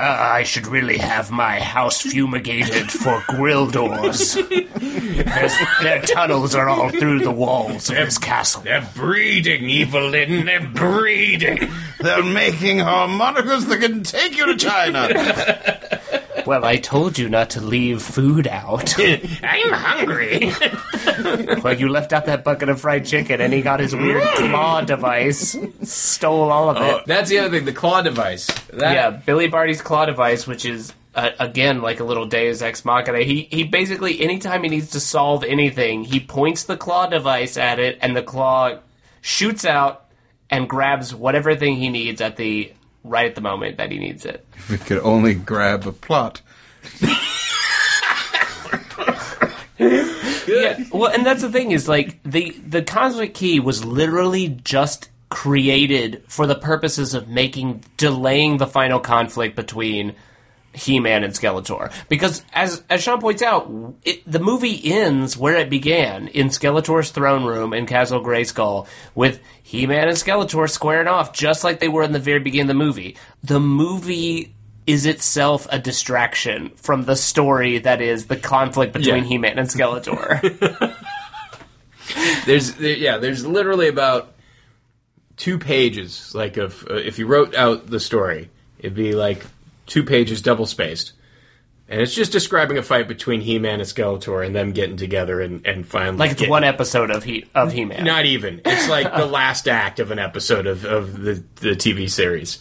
Uh, 0.02 0.18
I 0.20 0.44
should 0.44 0.66
really 0.66 0.98
have 0.98 1.30
my 1.30 1.60
house 1.60 2.02
fumigated 2.02 2.92
for 2.92 3.22
Gwildors. 3.30 4.34
There's, 4.34 5.54
their 5.84 6.02
tunnels 6.02 6.56
are 6.56 6.68
all 6.68 6.90
through 6.90 7.20
the 7.20 7.30
walls 7.30 7.92
of 7.92 7.98
this 7.98 8.18
castle. 8.18 8.64
They're 8.64 8.90
breeding, 8.96 9.70
Evelyn. 9.70 10.48
They're 10.48 10.68
breeding. 10.68 11.72
They're 12.00 12.24
making 12.24 12.80
harmonicas 12.80 13.68
that 13.68 13.80
can 13.80 14.02
take 14.02 14.36
you 14.36 14.48
to 14.48 14.58
China. 14.58 16.00
Well, 16.46 16.66
I 16.66 16.78
told 16.78 17.18
you 17.18 17.30
not 17.30 17.52
to 17.52 17.62
leave 17.62 18.02
food 18.02 18.48
out. 18.48 19.00
I'm 19.00 19.72
hungry. 19.72 20.52
well, 21.62 21.78
you 21.78 21.90
left 21.90 22.14
out 22.14 22.26
that 22.26 22.44
bucket 22.44 22.70
of 22.70 22.82
fried 22.82 23.06
chicken, 23.06 23.42
and 23.42 23.54
he 23.54 23.62
got 23.62 23.80
his 23.80 23.96
weird 23.96 24.24
claw 24.24 24.82
device, 24.82 25.58
stole 25.84 26.52
all 26.52 26.70
of 26.70 26.78
it. 26.78 26.82
Oh, 26.82 27.02
that's 27.06 27.30
the 27.30 27.40
other 27.40 27.50
thing. 27.50 27.66
The 27.66 27.74
claw 27.74 28.02
device. 28.02 28.48
That, 28.74 28.94
yeah, 28.94 29.10
Billy 29.10 29.48
Barty's 29.48 29.82
claw 29.82 30.06
device, 30.06 30.48
which 30.48 30.66
is 30.66 30.94
uh, 31.14 31.32
again 31.40 31.82
like 31.82 32.00
a 32.00 32.04
little 32.04 32.26
Deus 32.26 32.62
Ex 32.62 32.86
Machina. 32.86 33.20
He 33.20 33.48
he 33.50 33.64
basically 33.64 34.22
anytime 34.22 34.64
he 34.64 34.70
needs 34.70 34.92
to 34.92 35.00
solve 35.00 35.44
anything, 35.44 36.04
he 36.04 36.20
points 36.20 36.64
the 36.64 36.78
claw 36.78 37.08
device 37.08 37.58
at 37.58 37.80
it, 37.80 38.00
and 38.02 38.16
the 38.16 38.24
claw 38.24 38.80
shoots 39.22 39.66
out 39.66 40.06
and 40.50 40.68
grabs 40.70 41.14
whatever 41.14 41.56
thing 41.56 41.76
he 41.76 41.90
needs 41.90 42.22
at 42.22 42.36
the 42.36 42.74
right 43.04 43.28
at 43.28 43.36
the 43.36 43.42
moment 43.42 43.78
that 43.78 43.92
he 43.92 44.00
needs 44.00 44.26
it. 44.26 44.46
if 44.56 44.70
we 44.70 44.78
could 44.78 45.00
only 45.00 45.34
grab 45.34 45.88
a 45.88 45.92
plot. 45.92 46.42
Yeah, 50.48 50.84
well, 50.92 51.12
and 51.12 51.26
that's 51.26 51.42
the 51.42 51.52
thing 51.52 51.72
is 51.72 51.88
like 51.88 52.22
the 52.24 52.52
the 52.52 52.84
cosmic 52.84 53.34
key 53.34 53.60
was 53.60 53.84
literally 53.86 54.48
just 54.48 55.10
created 55.30 56.24
for 56.28 56.46
the 56.46 56.56
purposes 56.56 57.14
of 57.14 57.28
making 57.28 57.84
delaying 57.98 58.58
the 58.58 58.68
final 58.68 59.00
conflict 59.00 59.56
between 59.56 60.16
He-Man 60.74 61.24
and 61.24 61.34
Skeletor. 61.34 61.92
Because 62.08 62.44
as 62.54 62.82
as 62.90 63.04
Sean 63.04 63.20
points 63.20 63.42
out, 63.42 63.72
it, 64.04 64.30
the 64.30 64.40
movie 64.40 64.94
ends 64.94 65.36
where 65.38 65.58
it 65.58 65.70
began 65.70 66.28
in 66.28 66.48
Skeletor's 66.48 67.12
throne 67.12 67.44
room 67.44 67.74
in 67.74 67.86
Castle 67.86 68.24
Grayskull 68.24 68.88
with 69.14 69.40
He-Man 69.64 70.08
and 70.08 70.18
Skeletor 70.18 70.70
squaring 70.70 71.08
off 71.08 71.34
just 71.34 71.64
like 71.64 71.80
they 71.80 71.88
were 71.90 72.04
in 72.04 72.12
the 72.12 72.20
very 72.20 72.40
beginning 72.40 72.70
of 72.70 72.78
the 72.80 72.84
movie. 72.86 73.18
The 73.44 73.60
movie 73.60 74.54
is 74.88 75.06
itself 75.06 75.68
a 75.70 75.78
distraction 75.78 76.72
from 76.78 77.04
the 77.04 77.16
story 77.16 77.80
that 77.80 78.02
is 78.02 78.26
the 78.26 78.36
conflict 78.36 78.94
between 78.94 79.24
Yeah. 79.24 79.30
He-Man 79.30 79.60
and 79.60 79.68
Skeletor. 79.70 80.96
There's 82.46 82.74
there, 82.74 82.96
yeah, 82.96 83.18
there's 83.18 83.46
literally 83.46 83.88
about 83.88 84.34
two 85.38 85.60
pages 85.60 86.34
like 86.36 86.58
of 86.58 86.86
uh, 86.90 86.96
if 86.96 87.20
you 87.20 87.28
wrote 87.28 87.56
out 87.56 87.88
the 87.88 88.00
story, 88.00 88.50
it'd 88.80 88.96
be 88.96 89.14
like 89.14 89.46
two 89.92 90.04
pages 90.04 90.42
double 90.42 90.66
spaced. 90.66 91.12
And 91.90 92.00
it's 92.00 92.16
just 92.16 92.32
describing 92.32 92.78
a 92.78 92.82
fight 92.84 93.10
between 93.10 93.42
He-Man 93.42 93.82
and 93.82 93.90
Skeletor 93.90 94.46
and 94.46 94.56
them 94.56 94.72
getting 94.72 94.96
together 94.96 95.42
and, 95.42 95.68
and 95.68 95.86
finally 95.86 96.18
Like 96.20 96.32
it's 96.32 96.40
getting- 96.40 96.50
one 96.52 96.64
episode 96.64 97.12
of 97.12 97.24
he 97.26 97.46
of 97.54 97.74
He 97.74 97.84
Man. 97.84 98.06
Not 98.06 98.26
even. 98.26 98.62
It's 98.64 98.88
like 98.88 99.14
the 99.14 99.26
last 99.26 99.68
act 99.68 100.00
of 100.00 100.10
an 100.12 100.18
episode 100.20 100.68
of, 100.68 100.86
of 100.86 101.20
the, 101.22 101.44
the 101.56 101.72
TV 101.72 102.10
series. 102.10 102.60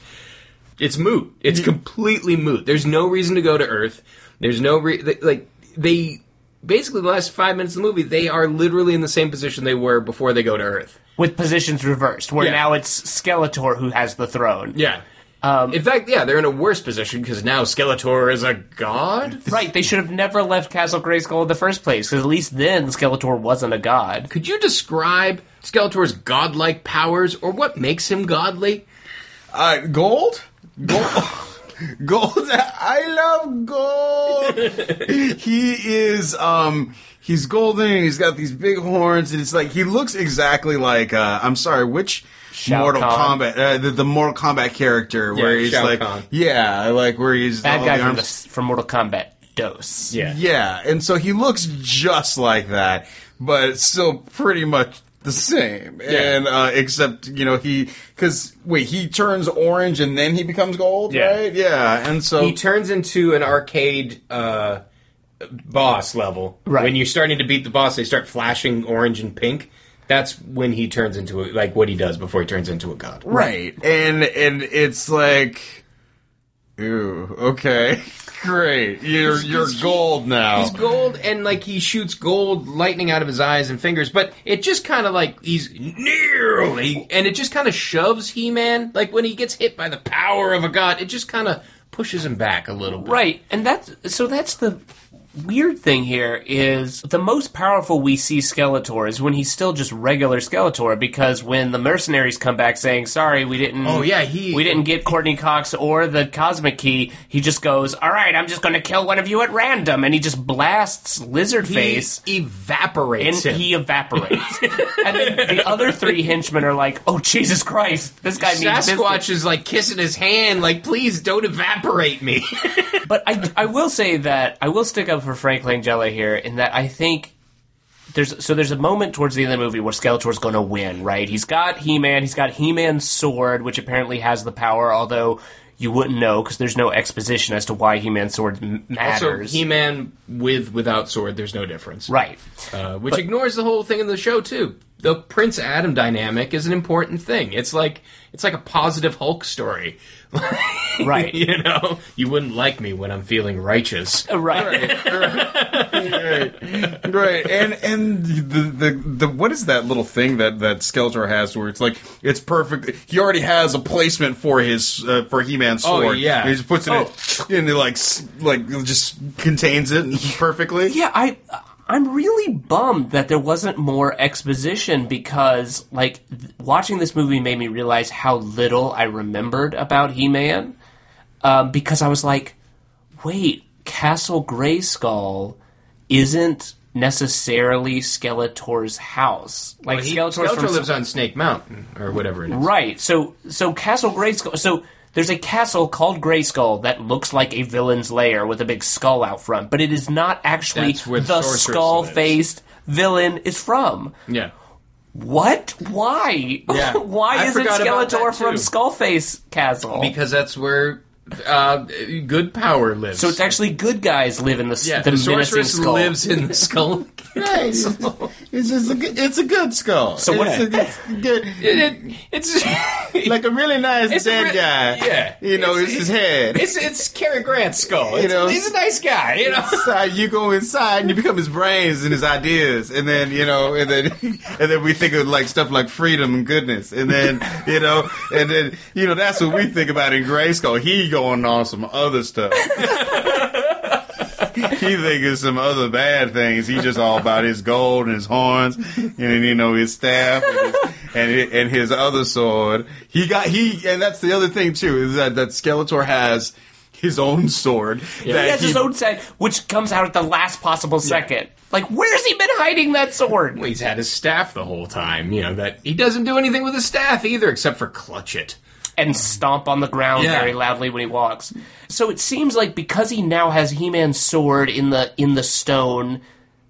It's 0.80 0.98
moot. 0.98 1.32
It's 1.42 1.60
completely 1.60 2.34
moot. 2.36 2.66
There's 2.66 2.86
no 2.86 3.06
reason 3.06 3.36
to 3.36 3.42
go 3.42 3.56
to 3.56 3.64
Earth. 3.66 4.02
There's 4.40 4.60
no 4.60 4.78
re- 4.78 5.02
like 5.22 5.48
they 5.76 6.22
basically 6.66 7.02
the 7.02 7.08
last 7.08 7.30
five 7.30 7.56
minutes 7.56 7.76
of 7.76 7.82
the 7.82 7.88
movie 7.88 8.02
they 8.02 8.28
are 8.28 8.48
literally 8.48 8.94
in 8.94 9.00
the 9.00 9.08
same 9.08 9.30
position 9.30 9.62
they 9.62 9.74
were 9.74 10.00
before 10.00 10.32
they 10.32 10.42
go 10.42 10.56
to 10.56 10.64
Earth. 10.64 10.98
with 11.16 11.36
positions 11.36 11.84
reversed, 11.84 12.32
where 12.32 12.46
Yeah. 12.46 12.52
now 12.52 12.72
it's 12.72 13.02
Skeletor 13.02 13.76
who 13.78 13.90
has 13.90 14.14
the 14.16 14.26
throne. 14.26 14.72
Yeah. 14.76 15.02
Um, 15.42 15.72
In 15.72 15.82
fact, 15.82 16.08
yeah, 16.08 16.24
they're 16.26 16.38
in 16.38 16.44
a 16.44 16.50
worse 16.50 16.80
position 16.82 17.22
because 17.22 17.42
now 17.42 17.62
Skeletor 17.62 18.32
is 18.32 18.42
a 18.42 18.54
god. 18.54 19.40
right, 19.50 19.72
they 19.72 19.82
should 19.82 19.98
have 19.98 20.10
never 20.10 20.42
left 20.42 20.70
Castle 20.70 21.00
Grayskull 21.00 21.42
in 21.42 21.48
the 21.48 21.54
first 21.54 21.82
place, 21.82 22.10
because 22.10 22.22
at 22.22 22.28
least 22.28 22.56
then 22.56 22.86
Skeletor 22.88 23.38
wasn't 23.38 23.72
a 23.72 23.78
god. 23.78 24.28
Could 24.28 24.46
you 24.46 24.58
describe 24.58 25.40
Skeletor's 25.62 26.12
godlike 26.12 26.84
powers 26.84 27.36
or 27.36 27.52
what 27.52 27.78
makes 27.78 28.10
him 28.10 28.26
godly? 28.26 28.84
Uh, 29.52 29.78
gold? 29.78 30.42
Gold. 30.84 31.24
gold. 32.04 32.48
I 32.52 33.06
love 33.08 33.66
gold. 33.66 34.54
he 35.38 35.72
is, 35.72 36.34
um, 36.34 36.94
he's 37.20 37.46
golden 37.46 37.90
and 37.90 38.04
he's 38.04 38.18
got 38.18 38.36
these 38.36 38.52
big 38.52 38.76
horns 38.78 39.32
and 39.32 39.40
it's 39.40 39.54
like, 39.54 39.70
he 39.70 39.84
looks 39.84 40.14
exactly 40.14 40.76
like, 40.76 41.14
uh, 41.14 41.40
I'm 41.42 41.56
sorry, 41.56 41.86
which 41.86 42.24
Shao 42.60 42.80
Mortal 42.82 43.02
Kahn. 43.02 43.38
Kombat, 43.40 43.56
uh, 43.58 43.78
the, 43.78 43.90
the 43.90 44.04
Mortal 44.04 44.34
Kombat 44.34 44.74
character 44.74 45.34
where 45.34 45.54
Yeah, 45.56 45.60
he's 45.62 45.70
Shao 45.72 45.84
like, 45.84 46.00
Kahn. 46.00 46.22
yeah, 46.30 46.88
like 46.88 47.18
where 47.18 47.34
he's 47.34 47.62
Bad 47.62 47.80
all 47.80 47.86
guy 47.86 47.96
the 47.98 48.04
from, 48.04 48.16
the, 48.16 48.22
from 48.22 48.64
Mortal 48.66 48.84
Kombat, 48.84 49.26
Dose. 49.54 50.12
Yeah. 50.12 50.34
Yeah, 50.36 50.80
and 50.84 51.02
so 51.02 51.16
he 51.16 51.32
looks 51.32 51.66
just 51.80 52.38
like 52.38 52.68
that, 52.68 53.06
but 53.40 53.78
still 53.78 54.18
pretty 54.18 54.64
much 54.64 55.00
the 55.22 55.32
same. 55.32 56.00
Yeah. 56.02 56.36
And 56.36 56.48
uh, 56.48 56.70
except 56.72 57.28
you 57.28 57.44
know 57.44 57.56
he 57.58 57.88
because 58.14 58.56
wait 58.64 58.86
he 58.86 59.08
turns 59.08 59.48
orange 59.48 60.00
and 60.00 60.16
then 60.16 60.34
he 60.34 60.44
becomes 60.44 60.76
gold, 60.78 61.12
Yeah. 61.14 61.30
right? 61.36 61.52
Yeah, 61.52 62.08
and 62.08 62.24
so 62.24 62.42
he 62.46 62.54
turns 62.54 62.88
into 62.90 63.34
an 63.34 63.42
arcade 63.42 64.20
uh, 64.30 64.80
boss 65.50 66.14
level. 66.14 66.58
Right. 66.64 66.84
When 66.84 66.96
you're 66.96 67.06
starting 67.06 67.38
to 67.38 67.44
beat 67.44 67.64
the 67.64 67.70
boss, 67.70 67.96
they 67.96 68.04
start 68.04 68.28
flashing 68.28 68.84
orange 68.84 69.20
and 69.20 69.34
pink. 69.36 69.70
That's 70.10 70.32
when 70.40 70.72
he 70.72 70.88
turns 70.88 71.16
into 71.16 71.40
a, 71.44 71.46
like 71.52 71.76
what 71.76 71.88
he 71.88 71.94
does 71.94 72.16
before 72.16 72.40
he 72.40 72.46
turns 72.48 72.68
into 72.68 72.90
a 72.90 72.96
god. 72.96 73.22
right, 73.24 73.72
and 73.84 74.24
and 74.24 74.62
it's 74.64 75.08
like, 75.08 75.62
ooh, 76.80 77.36
okay, 77.52 78.02
great, 78.42 79.02
you're 79.02 79.34
He's- 79.36 79.44
you're 79.44 79.68
he's- 79.68 79.80
gold 79.80 80.26
now. 80.26 80.62
He's 80.62 80.70
gold 80.72 81.16
and 81.22 81.44
like 81.44 81.62
he 81.62 81.78
shoots 81.78 82.14
gold 82.14 82.66
lightning 82.66 83.12
out 83.12 83.22
of 83.22 83.28
his 83.28 83.38
eyes 83.38 83.70
and 83.70 83.80
fingers, 83.80 84.10
but 84.10 84.32
it 84.44 84.64
just 84.64 84.84
kind 84.84 85.06
of 85.06 85.14
like 85.14 85.44
he's 85.44 85.70
nearly, 85.72 87.06
and 87.10 87.26
it 87.28 87.36
just 87.36 87.52
kind 87.52 87.68
of 87.68 87.74
shoves 87.74 88.28
He-Man. 88.28 88.90
Like 88.94 89.12
when 89.12 89.24
he 89.24 89.36
gets 89.36 89.54
hit 89.54 89.76
by 89.76 89.90
the 89.90 89.96
power 89.98 90.54
of 90.54 90.64
a 90.64 90.68
god, 90.70 91.00
it 91.00 91.06
just 91.06 91.28
kind 91.28 91.46
of 91.46 91.62
pushes 91.92 92.24
him 92.24 92.34
back 92.34 92.66
a 92.68 92.72
little 92.72 92.98
bit. 93.00 93.12
Right, 93.12 93.42
and 93.50 93.64
that's 93.64 93.94
so 94.14 94.26
that's 94.26 94.54
the 94.56 94.80
weird 95.46 95.78
thing 95.78 96.02
here 96.02 96.34
is 96.34 97.02
the 97.02 97.18
most 97.18 97.52
powerful 97.52 98.00
we 98.00 98.16
see 98.16 98.38
Skeletor 98.38 99.08
is 99.08 99.22
when 99.22 99.32
he's 99.32 99.50
still 99.52 99.72
just 99.72 99.92
regular 99.92 100.38
Skeletor 100.38 100.98
because 100.98 101.40
when 101.42 101.70
the 101.70 101.78
mercenaries 101.78 102.36
come 102.36 102.56
back 102.56 102.76
saying 102.76 103.06
sorry 103.06 103.44
we 103.44 103.56
didn't 103.56 103.86
Oh, 103.86 104.02
yeah, 104.02 104.22
he- 104.22 104.54
we 104.54 104.64
didn't 104.64 104.82
get 104.84 105.04
Courteney 105.04 105.36
Cox 105.36 105.72
or 105.74 106.08
the 106.08 106.26
cosmic 106.26 106.78
key 106.78 107.12
he 107.28 107.40
just 107.40 107.62
goes 107.62 107.94
all 107.94 108.08
right 108.10 108.34
I'm 108.34 108.48
just 108.48 108.60
going 108.60 108.72
to 108.74 108.80
kill 108.80 109.06
one 109.06 109.20
of 109.20 109.28
you 109.28 109.42
at 109.42 109.50
random 109.52 110.02
and 110.02 110.12
he 110.12 110.18
just 110.18 110.36
blasts 110.44 111.20
lizard 111.20 111.66
He 111.66 111.74
face 111.74 112.22
evaporates 112.26 113.44
and 113.46 113.54
him. 113.54 113.60
he 113.60 113.74
evaporates 113.74 114.62
and 114.62 115.16
then 115.16 115.56
the 115.56 115.62
other 115.64 115.92
three 115.92 116.22
henchmen 116.22 116.64
are 116.64 116.74
like 116.74 117.02
oh 117.06 117.20
Jesus 117.20 117.62
Christ 117.62 118.20
this 118.22 118.38
guy 118.38 118.52
means 118.54 118.64
Sasquatch 118.64 119.18
business. 119.18 119.28
is 119.28 119.44
like 119.44 119.64
kissing 119.64 119.98
his 119.98 120.16
hand, 120.16 120.60
like, 120.60 120.82
please 120.82 121.20
don't 121.22 121.44
evaporate 121.44 122.20
me. 122.22 122.44
But 123.08 123.24
I, 123.26 123.50
I 123.56 123.66
will 123.66 123.90
say 123.90 124.18
that 124.18 124.58
I 124.62 124.68
will 124.68 124.84
stick 124.84 125.08
up 125.08 125.19
for 125.20 125.34
Frank 125.34 125.62
Langella 125.64 126.10
here 126.12 126.34
in 126.34 126.56
that 126.56 126.74
I 126.74 126.88
think 126.88 127.32
there's 128.14 128.44
so 128.44 128.54
there's 128.54 128.70
a 128.72 128.76
moment 128.76 129.14
towards 129.14 129.34
the 129.34 129.44
end 129.44 129.52
of 129.52 129.58
the 129.58 129.64
movie 129.64 129.80
where 129.80 129.92
Skeletor's 129.92 130.38
going 130.38 130.54
to 130.54 130.62
win, 130.62 131.04
right? 131.04 131.28
He's 131.28 131.44
got 131.44 131.78
He-Man, 131.78 132.22
he's 132.22 132.34
got 132.34 132.50
He-Man's 132.50 133.08
sword, 133.08 133.62
which 133.62 133.78
apparently 133.78 134.20
has 134.20 134.42
the 134.44 134.52
power, 134.52 134.92
although 134.92 135.40
you 135.78 135.90
wouldn't 135.90 136.18
know 136.18 136.42
because 136.42 136.58
there's 136.58 136.76
no 136.76 136.90
exposition 136.90 137.54
as 137.56 137.66
to 137.66 137.74
why 137.74 137.98
He-Man's 137.98 138.34
sword 138.34 138.58
m- 138.62 138.86
also. 138.98 139.38
He-Man 139.38 140.12
with 140.28 140.72
without 140.72 141.08
sword, 141.08 141.36
there's 141.36 141.54
no 141.54 141.64
difference. 141.66 142.10
right. 142.10 142.38
Uh, 142.72 142.98
which 142.98 143.16
ignores 143.16 143.54
the 143.54 143.62
whole 143.64 143.82
thing 143.82 144.00
in 144.00 144.06
the 144.06 144.16
show 144.16 144.40
too. 144.40 144.76
The 144.98 145.14
Prince 145.14 145.58
Adam 145.58 145.94
dynamic 145.94 146.52
is 146.52 146.66
an 146.66 146.74
important 146.74 147.22
thing. 147.22 147.54
It's 147.54 147.72
like 147.72 148.02
it's 148.32 148.44
like 148.44 148.52
a 148.52 148.58
positive 148.58 149.14
Hulk 149.14 149.44
story. 149.44 149.98
Right. 151.06 151.34
you 151.34 151.58
know, 151.62 151.98
you 152.16 152.28
wouldn't 152.30 152.54
like 152.54 152.80
me 152.80 152.92
when 152.92 153.10
I'm 153.10 153.22
feeling 153.22 153.60
righteous. 153.60 154.28
Uh, 154.30 154.38
Right. 154.38 154.90
right, 155.92 157.06
right, 157.14 157.46
and 157.50 157.72
and 157.74 158.24
the, 158.24 158.60
the 158.60 158.90
the 159.04 159.28
what 159.28 159.52
is 159.52 159.66
that 159.66 159.84
little 159.84 160.04
thing 160.04 160.38
that 160.38 160.58
that 160.60 160.78
Skeletor 160.78 161.28
has 161.28 161.56
where 161.56 161.68
it's 161.68 161.80
like 161.80 161.96
it's 162.22 162.40
perfect. 162.40 162.90
He 163.10 163.18
already 163.18 163.40
has 163.40 163.74
a 163.74 163.78
placement 163.78 164.36
for 164.36 164.60
his 164.60 165.04
uh, 165.06 165.24
for 165.28 165.42
He-Man's 165.42 165.84
Oh, 165.84 166.00
sword. 166.00 166.18
yeah. 166.18 166.46
he 166.46 166.54
just 166.54 166.68
puts 166.68 166.86
it 166.86 166.92
Oh. 166.92 167.12
in, 167.48 167.56
and 167.56 167.68
it 167.68 167.74
like 167.74 167.96
like 168.40 168.66
just 168.84 169.16
contains 169.38 169.90
it 169.92 170.06
perfectly. 170.38 170.88
Yeah, 170.88 171.10
I 171.12 171.36
I'm 171.88 172.12
really 172.14 172.52
bummed 172.54 173.10
that 173.12 173.28
there 173.28 173.38
wasn't 173.38 173.76
more 173.78 174.14
exposition 174.18 175.06
because 175.08 175.84
like 175.90 176.20
th- 176.28 176.52
watching 176.58 176.98
this 176.98 177.14
movie 177.16 177.40
made 177.40 177.58
me 177.58 177.68
realize 177.68 178.10
how 178.10 178.36
little 178.36 178.92
I 178.92 179.04
remembered 179.04 179.74
about 179.74 180.12
He-Man. 180.12 180.76
Um, 181.42 181.70
because 181.70 182.02
I 182.02 182.08
was 182.08 182.22
like, 182.22 182.54
wait, 183.24 183.64
Castle 183.84 184.44
Grayskull 184.44 185.56
isn't 186.08 186.74
necessarily 186.92 188.00
Skeletor's 188.00 188.96
house. 188.96 189.76
Like 189.84 189.98
Well, 189.98 190.04
he- 190.04 190.16
Skeletor's 190.16 190.36
Skeletor 190.36 190.70
lives 190.70 190.90
on 190.90 191.04
Snake 191.04 191.36
Mountain 191.36 191.86
or 191.98 192.12
whatever 192.12 192.44
it 192.44 192.50
is. 192.50 192.56
Right. 192.56 193.00
So 193.00 193.34
so 193.48 193.72
Castle 193.72 194.10
Grayskull. 194.12 194.58
So 194.58 194.84
there's 195.12 195.30
a 195.30 195.38
castle 195.38 195.88
called 195.88 196.20
Grayskull 196.20 196.82
that 196.82 197.00
looks 197.00 197.32
like 197.32 197.54
a 197.54 197.62
villain's 197.62 198.10
lair 198.12 198.46
with 198.46 198.60
a 198.60 198.64
big 198.64 198.84
skull 198.84 199.24
out 199.24 199.40
front, 199.40 199.70
but 199.70 199.80
it 199.80 199.92
is 199.92 200.08
not 200.08 200.40
actually 200.44 200.92
the 200.92 201.42
skull-faced 201.42 202.62
villain 202.86 203.38
is 203.38 203.60
from. 203.60 204.14
Yeah. 204.28 204.50
What? 205.12 205.74
Why? 205.88 206.62
Yeah. 206.68 206.92
Why 206.96 207.38
I 207.38 207.46
isn't 207.46 207.66
Skeletor 207.66 208.34
from. 208.36 208.54
Skullface 208.54 209.40
Castle? 209.50 210.00
Because 210.00 210.30
that's 210.30 210.56
where 210.56 211.02
uh, 211.46 211.86
good 212.26 212.52
power 212.54 212.94
lives. 212.94 213.18
so 213.20 213.28
it's 213.28 213.40
actually 213.40 213.70
good 213.70 214.00
guys 214.02 214.40
live 214.40 214.60
in 214.60 214.68
the, 214.68 214.82
yeah, 214.86 215.02
the, 215.02 215.12
the, 215.12 215.16
sorceress 215.18 215.74
skull. 215.74 215.94
lives 215.94 216.26
in 216.26 216.48
the 216.48 216.54
skull. 216.54 217.06
Right. 217.36 217.66
It's, 217.66 217.86
it's 218.50 218.68
just 218.70 218.90
a 218.90 218.94
good, 218.96 219.16
it's 219.16 219.38
a 219.38 219.44
good 219.44 219.72
skull. 219.72 220.16
So 220.16 220.36
what- 220.36 220.48
it's 220.48 220.74
a, 220.74 220.80
it's 220.80 221.22
good, 221.22 221.42
It- 221.60 222.16
it's 222.32 222.64
like 223.28 223.44
a 223.44 223.50
really 223.50 223.78
nice 223.78 224.10
It's 224.10 224.24
dead 224.24 224.46
re- 224.46 224.52
guy. 224.52 224.96
yeah. 225.06 225.36
you 225.40 225.58
know, 225.58 225.76
It's- 225.76 225.90
it's, 225.90 225.98
his 225.98 226.08
head. 226.08 226.56
it's 226.56 226.76
it's 226.76 227.08
Cary 227.08 227.44
Grant's 227.44 227.78
skull. 227.78 228.20
You 228.20 228.26
know, 228.26 228.48
he's 228.48 228.66
a 228.68 228.72
nice 228.72 228.98
guy. 229.00 229.36
You 229.36 229.50
know. 229.52 229.58
inside, 229.72 230.12
you 230.14 230.26
go 230.26 230.50
inside 230.50 231.02
and 231.02 231.10
you 231.10 231.14
become 231.14 231.36
his 231.36 231.48
brains 231.48 232.02
and 232.02 232.10
his 232.12 232.24
ideas, 232.24 232.90
and 232.90 233.06
then 233.06 233.30
you 233.30 233.46
know, 233.46 233.74
and 233.74 233.88
then 233.88 234.06
and 234.22 234.70
then 234.70 234.82
we 234.82 234.92
think 234.92 235.12
of 235.14 235.28
like 235.28 235.46
stuff 235.46 235.70
like 235.70 235.88
freedom 235.88 236.34
and 236.34 236.44
goodness, 236.46 236.90
and 236.92 237.08
then 237.08 237.40
you 237.68 237.78
know, 237.78 238.08
and 238.34 238.50
then 238.50 238.76
you 238.92 239.06
know 239.06 239.14
that's 239.14 239.40
what 239.40 239.54
we 239.54 239.66
think 239.66 239.88
about 239.90 240.12
in 240.12 240.24
Grayskull. 240.24 240.80
He 240.80 241.10
going 241.20 241.44
on 241.44 241.66
some 241.66 241.84
other 241.84 242.22
stuff. 242.22 242.52
he 244.54 244.96
thinking 244.96 245.36
some 245.36 245.58
other 245.58 245.88
bad 245.90 246.32
things. 246.32 246.66
He 246.66 246.80
just 246.80 246.98
all 246.98 247.18
about 247.18 247.44
his 247.44 247.62
gold 247.62 248.06
and 248.06 248.14
his 248.14 248.26
horns, 248.26 248.76
and 248.96 249.18
you 249.18 249.54
know 249.54 249.74
his 249.74 249.94
staff 249.94 250.42
and 250.44 250.58
his, 250.58 250.74
and, 251.14 251.30
hi- 251.52 251.58
and 251.58 251.70
his 251.70 251.92
other 251.92 252.24
sword. 252.24 252.86
He 253.08 253.26
got 253.26 253.46
he, 253.46 253.86
and 253.88 254.00
that's 254.00 254.20
the 254.20 254.32
other 254.32 254.48
thing 254.48 254.72
too 254.72 255.02
is 255.04 255.14
that 255.16 255.34
that 255.36 255.48
Skeletor 255.48 256.04
has 256.04 256.54
his 256.92 257.18
own 257.18 257.48
sword. 257.48 258.00
He 258.00 258.32
that 258.32 258.50
has 258.50 258.60
his 258.60 258.76
own 258.76 258.94
set, 258.94 259.20
which 259.38 259.68
comes 259.68 259.92
out 259.92 260.06
at 260.06 260.12
the 260.12 260.22
last 260.22 260.60
possible 260.60 261.00
second. 261.00 261.48
Like, 261.72 261.84
where's 261.84 262.24
he 262.24 262.34
been 262.34 262.48
hiding 262.52 262.92
that 262.92 263.14
sword? 263.14 263.56
Well, 263.56 263.68
he's 263.68 263.80
had 263.80 263.98
his 263.98 264.10
staff 264.10 264.54
the 264.54 264.64
whole 264.64 264.86
time. 264.86 265.32
You 265.32 265.42
know 265.42 265.54
that 265.56 265.80
he 265.84 265.94
doesn't 265.94 266.24
do 266.24 266.38
anything 266.38 266.64
with 266.64 266.74
his 266.74 266.84
staff 266.86 267.24
either, 267.24 267.48
except 267.50 267.78
for 267.78 267.86
clutch 267.86 268.34
it. 268.36 268.56
And 268.96 269.16
stomp 269.16 269.68
on 269.68 269.80
the 269.80 269.88
ground 269.88 270.24
Yeah. 270.24 270.38
very 270.40 270.52
loudly 270.52 270.90
when 270.90 271.00
he 271.00 271.06
walks. 271.06 271.52
So 271.88 272.10
it 272.10 272.20
seems 272.20 272.54
like 272.54 272.74
because 272.74 273.10
he 273.10 273.22
now 273.22 273.50
has 273.50 273.70
He-Man's 273.70 274.18
sword 274.18 274.70
in 274.70 274.90
the 274.90 275.12
in 275.16 275.34
the 275.34 275.42
stone, 275.42 276.22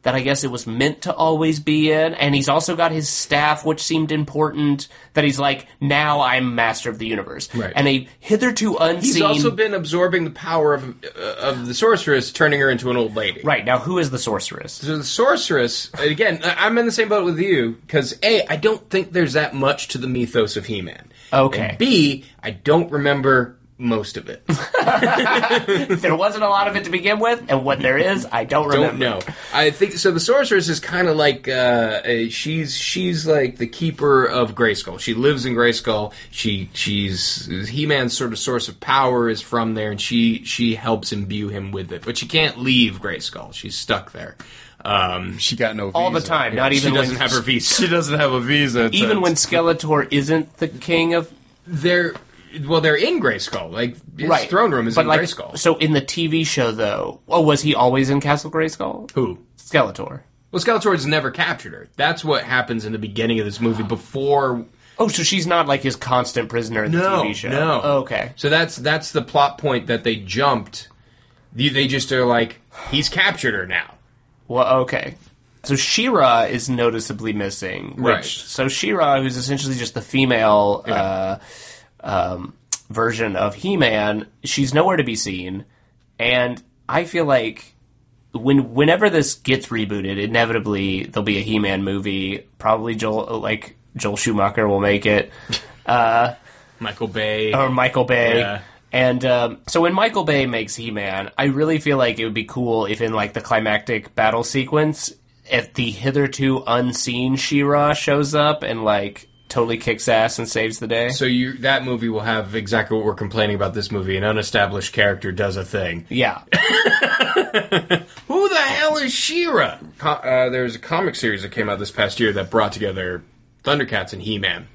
that 0.02 0.14
I 0.14 0.20
guess 0.20 0.44
it 0.44 0.50
was 0.50 0.66
meant 0.66 1.02
to 1.02 1.14
always 1.14 1.60
be 1.60 1.92
in, 1.92 2.14
and 2.14 2.34
he's 2.34 2.48
also 2.48 2.74
got 2.74 2.90
his 2.90 3.08
staff, 3.08 3.66
which 3.66 3.80
seemed 3.82 4.12
important. 4.12 4.88
That 5.12 5.24
he's 5.24 5.38
like, 5.38 5.66
now 5.80 6.20
I'm 6.22 6.54
master 6.54 6.88
of 6.88 6.98
the 6.98 7.06
universe, 7.06 7.54
Right. 7.54 7.72
and 7.76 7.86
a 7.86 8.08
hitherto 8.18 8.76
unseen. 8.78 9.12
He's 9.14 9.20
also 9.22 9.50
been 9.50 9.74
absorbing 9.74 10.24
the 10.24 10.30
power 10.30 10.72
of 10.74 10.84
uh, 11.04 11.20
of 11.40 11.66
the 11.66 11.74
sorceress, 11.74 12.32
turning 12.32 12.60
her 12.60 12.70
into 12.70 12.90
an 12.90 12.96
old 12.96 13.14
lady. 13.14 13.42
right 13.44 13.64
now. 13.64 13.78
Who 13.78 13.98
is 13.98 14.10
the 14.10 14.18
sorceress? 14.18 14.72
So 14.72 14.96
the 14.96 15.04
sorceress, 15.04 15.90
again, 15.98 16.40
I- 16.44 16.66
I'm 16.66 16.78
in 16.78 16.86
the 16.86 16.92
same 16.92 17.08
boat 17.08 17.24
with 17.24 17.38
you 17.38 17.72
because 17.72 18.18
a, 18.22 18.46
I 18.50 18.56
don't 18.56 18.88
think 18.88 19.12
there's 19.12 19.34
that 19.34 19.54
much 19.54 19.88
to 19.88 19.98
the 19.98 20.06
mythos 20.06 20.56
of 20.56 20.64
He-Man. 20.64 21.10
Okay. 21.32 21.68
And 21.70 21.78
B, 21.78 22.24
I 22.42 22.50
don't 22.50 22.90
remember 22.90 23.56
most 23.80 24.16
of 24.16 24.28
it. 24.28 24.46
there 26.00 26.14
wasn't 26.14 26.44
a 26.44 26.48
lot 26.48 26.68
of 26.68 26.76
it 26.76 26.84
to 26.84 26.90
begin 26.90 27.18
with, 27.18 27.44
and 27.48 27.64
what 27.64 27.80
there 27.80 27.98
is, 27.98 28.26
I 28.30 28.44
don't 28.44 28.68
remember. 28.68 29.04
don't 29.04 29.26
know. 29.26 29.34
I 29.52 29.70
think 29.70 29.94
so. 29.94 30.10
The 30.10 30.20
sorceress 30.20 30.68
is 30.68 30.80
kind 30.80 31.08
of 31.08 31.16
like 31.16 31.48
uh, 31.48 32.02
a, 32.04 32.28
she's 32.28 32.76
she's 32.76 33.26
like 33.26 33.56
the 33.56 33.66
keeper 33.66 34.26
of 34.26 34.54
Grayskull. 34.54 35.00
She 35.00 35.14
lives 35.14 35.46
in 35.46 35.54
Grayskull. 35.54 36.12
She 36.30 36.70
she's 36.74 37.46
He-Man's 37.46 38.16
sort 38.16 38.32
of 38.32 38.38
source 38.38 38.68
of 38.68 38.78
power 38.78 39.28
is 39.28 39.40
from 39.40 39.74
there, 39.74 39.90
and 39.90 40.00
she 40.00 40.44
she 40.44 40.74
helps 40.74 41.12
imbue 41.12 41.48
him 41.48 41.72
with 41.72 41.92
it. 41.92 42.04
But 42.04 42.18
she 42.18 42.26
can't 42.28 42.58
leave 42.58 43.00
Grayskull. 43.00 43.54
She's 43.54 43.76
stuck 43.76 44.12
there. 44.12 44.36
Um, 44.84 45.38
She 45.38 45.56
got 45.56 45.76
no 45.76 45.86
visa. 45.88 45.98
All 45.98 46.10
the 46.10 46.20
time, 46.20 46.54
not 46.54 46.72
even 46.72 46.90
she 46.92 46.96
doesn't 46.96 47.14
when, 47.14 47.20
have 47.20 47.32
her 47.32 47.40
visa. 47.40 47.82
She 47.82 47.88
doesn't 47.88 48.18
have 48.18 48.32
a 48.32 48.40
visa. 48.40 48.88
to- 48.88 48.96
even 48.96 49.20
when 49.20 49.34
Skeletor 49.34 50.08
isn't 50.10 50.56
the 50.56 50.68
king 50.68 51.14
of 51.14 51.30
They're 51.66 52.14
well, 52.66 52.80
they're 52.80 52.96
in 52.96 53.20
Grayskull. 53.20 53.70
Like 53.70 53.96
his 54.18 54.28
right 54.28 54.48
throne 54.48 54.72
room 54.72 54.86
is 54.88 54.94
but 54.94 55.02
in 55.02 55.06
like, 55.08 55.20
Grayskull. 55.20 55.56
So 55.58 55.76
in 55.76 55.92
the 55.92 56.00
TV 56.02 56.46
show, 56.46 56.72
though, 56.72 57.20
oh, 57.28 57.42
was 57.42 57.62
he 57.62 57.74
always 57.74 58.10
in 58.10 58.20
Castle 58.20 58.50
Grayskull? 58.50 59.10
Who? 59.12 59.38
Skeletor. 59.58 60.20
Well, 60.52 60.62
Skeletor's 60.62 61.06
never 61.06 61.30
captured 61.30 61.72
her. 61.74 61.88
That's 61.96 62.24
what 62.24 62.42
happens 62.42 62.84
in 62.84 62.92
the 62.92 62.98
beginning 62.98 63.38
of 63.38 63.44
this 63.44 63.60
movie 63.60 63.84
before. 63.84 64.66
Oh, 64.98 65.08
so 65.08 65.22
she's 65.22 65.46
not 65.46 65.66
like 65.68 65.82
his 65.82 65.96
constant 65.96 66.48
prisoner 66.48 66.84
in 66.84 66.92
the 66.92 66.98
No, 66.98 67.22
TV 67.22 67.34
show. 67.34 67.48
no. 67.50 67.80
Oh, 67.82 67.98
okay. 68.00 68.32
So 68.36 68.48
that's 68.50 68.76
that's 68.76 69.12
the 69.12 69.22
plot 69.22 69.58
point 69.58 69.86
that 69.86 70.02
they 70.04 70.16
jumped. 70.16 70.88
They 71.52 71.68
they 71.68 71.86
just 71.86 72.10
are 72.12 72.24
like, 72.26 72.60
he's 72.90 73.08
captured 73.08 73.54
her 73.54 73.66
now. 73.66 73.94
Well, 74.48 74.80
okay. 74.82 75.14
So 75.62 75.76
She-Ra 75.76 76.42
is 76.44 76.68
noticeably 76.70 77.32
missing. 77.34 77.96
Which, 77.96 78.04
Right. 78.14 78.24
So 78.24 78.68
She-Ra, 78.68 79.20
who's 79.20 79.36
essentially 79.36 79.74
just 79.76 79.94
the 79.94 80.00
female 80.00 80.82
uh, 80.86 81.38
um, 82.02 82.54
version 82.88 83.36
of 83.36 83.54
He-Man, 83.54 84.26
she's 84.44 84.74
nowhere 84.74 84.96
to 84.96 85.04
be 85.04 85.16
seen, 85.16 85.64
and 86.18 86.62
I 86.88 87.04
feel 87.04 87.24
like 87.24 87.64
when 88.32 88.74
whenever 88.74 89.10
this 89.10 89.34
gets 89.34 89.66
rebooted, 89.66 90.22
inevitably 90.22 91.04
there'll 91.04 91.24
be 91.24 91.38
a 91.38 91.42
He-Man 91.42 91.82
movie. 91.82 92.46
Probably 92.58 92.94
Joel, 92.94 93.40
like 93.40 93.76
Joel 93.96 94.16
Schumacher, 94.16 94.66
will 94.66 94.80
make 94.80 95.06
it. 95.06 95.30
Uh, 95.86 96.36
Michael 96.78 97.08
Bay. 97.08 97.52
or 97.52 97.68
Michael 97.68 98.04
Bay. 98.04 98.38
Yeah. 98.38 98.62
And 98.92 99.24
um, 99.24 99.58
so 99.66 99.80
when 99.80 99.92
Michael 99.92 100.24
Bay 100.24 100.46
makes 100.46 100.76
He-Man, 100.76 101.30
I 101.36 101.44
really 101.46 101.78
feel 101.78 101.96
like 101.96 102.20
it 102.20 102.24
would 102.24 102.34
be 102.34 102.44
cool 102.44 102.86
if 102.86 103.00
in 103.00 103.12
like 103.12 103.32
the 103.32 103.40
climactic 103.40 104.14
battle 104.14 104.44
sequence, 104.44 105.12
if 105.50 105.74
the 105.74 105.90
hitherto 105.90 106.62
unseen 106.64 107.36
She-Ra 107.36 107.94
shows 107.94 108.34
up 108.34 108.62
and 108.62 108.84
like 108.84 109.28
totally 109.50 109.76
kicks 109.76 110.08
ass 110.08 110.38
and 110.38 110.48
saves 110.48 110.78
the 110.78 110.86
day. 110.86 111.10
So 111.10 111.26
you 111.26 111.58
that 111.58 111.84
movie 111.84 112.08
will 112.08 112.20
have 112.20 112.54
exactly 112.54 112.96
what 112.96 113.04
we're 113.04 113.14
complaining 113.14 113.56
about 113.56 113.74
this 113.74 113.90
movie. 113.92 114.16
An 114.16 114.24
unestablished 114.24 114.92
character 114.94 115.32
does 115.32 115.56
a 115.58 115.64
thing. 115.64 116.06
yeah. 116.08 116.42
Who 118.28 118.48
the 118.48 118.56
hell 118.56 118.96
is 118.98 119.12
She-Ra? 119.12 119.78
Co- 119.98 120.08
uh, 120.10 120.50
there's 120.50 120.76
a 120.76 120.78
comic 120.78 121.14
series 121.16 121.42
that 121.42 121.52
came 121.52 121.68
out 121.68 121.78
this 121.78 121.90
past 121.90 122.20
year 122.20 122.32
that 122.34 122.50
brought 122.50 122.72
together 122.72 123.22
Thundercats 123.64 124.12
and 124.12 124.22
He-Man. 124.22 124.66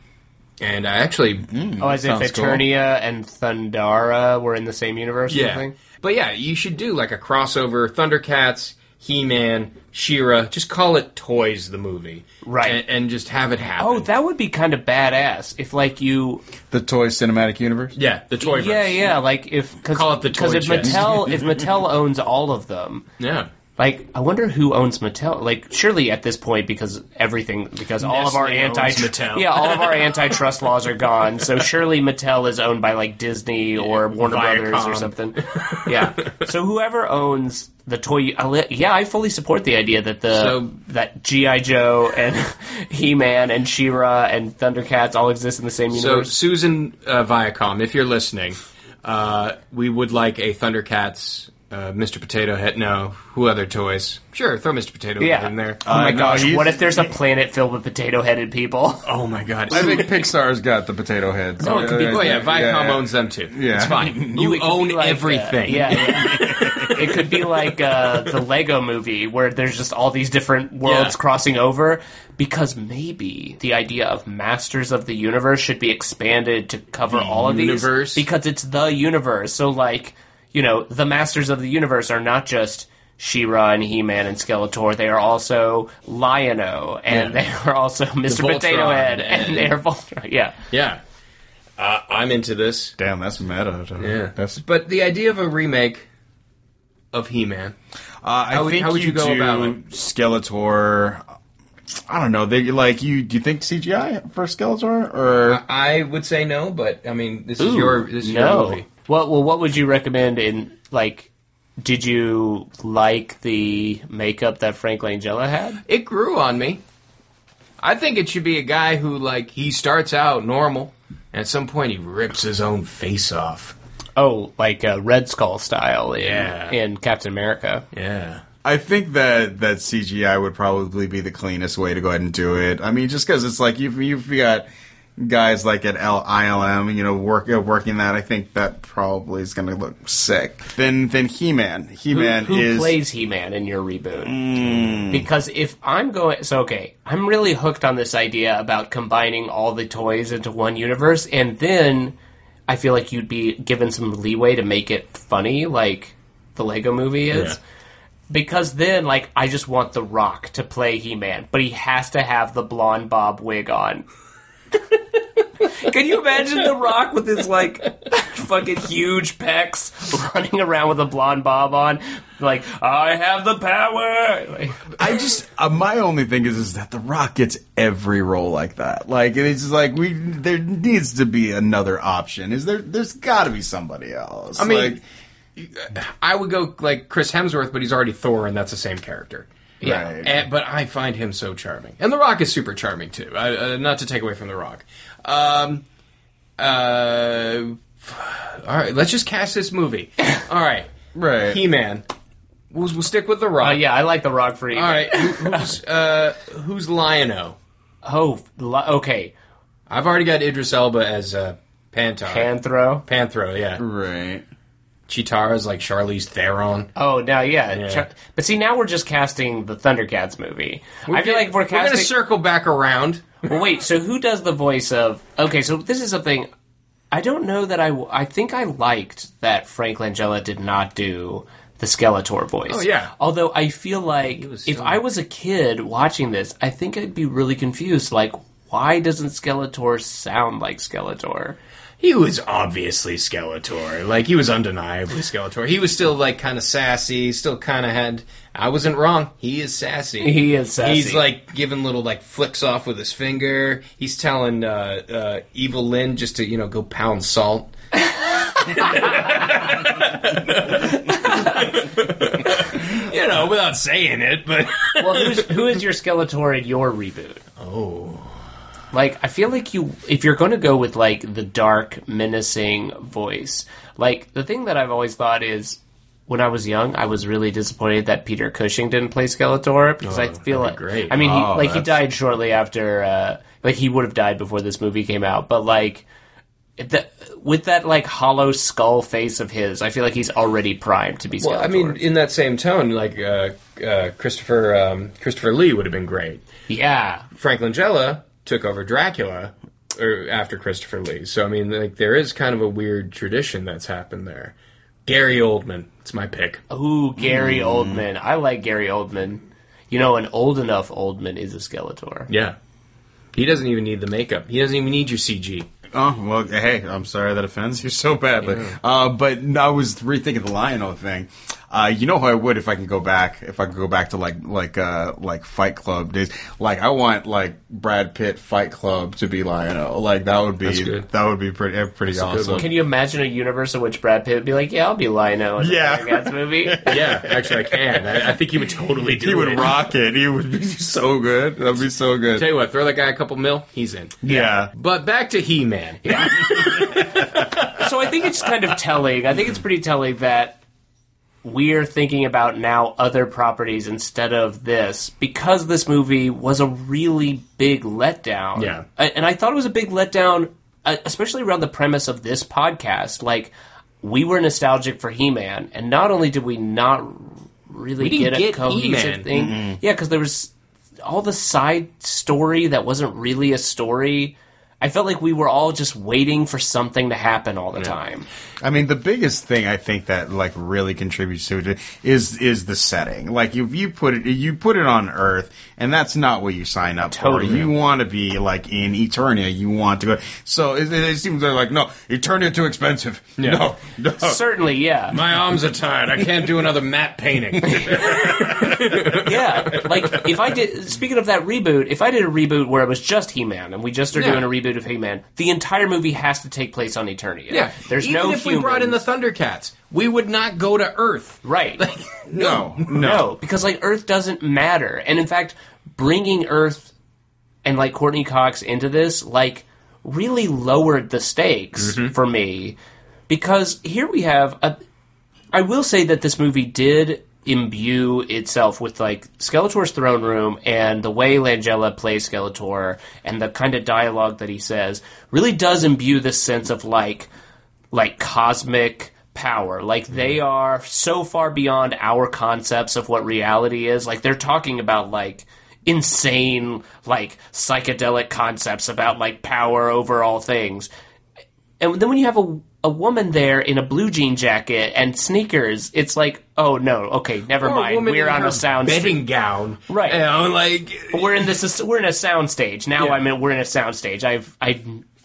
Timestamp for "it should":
118.17-118.45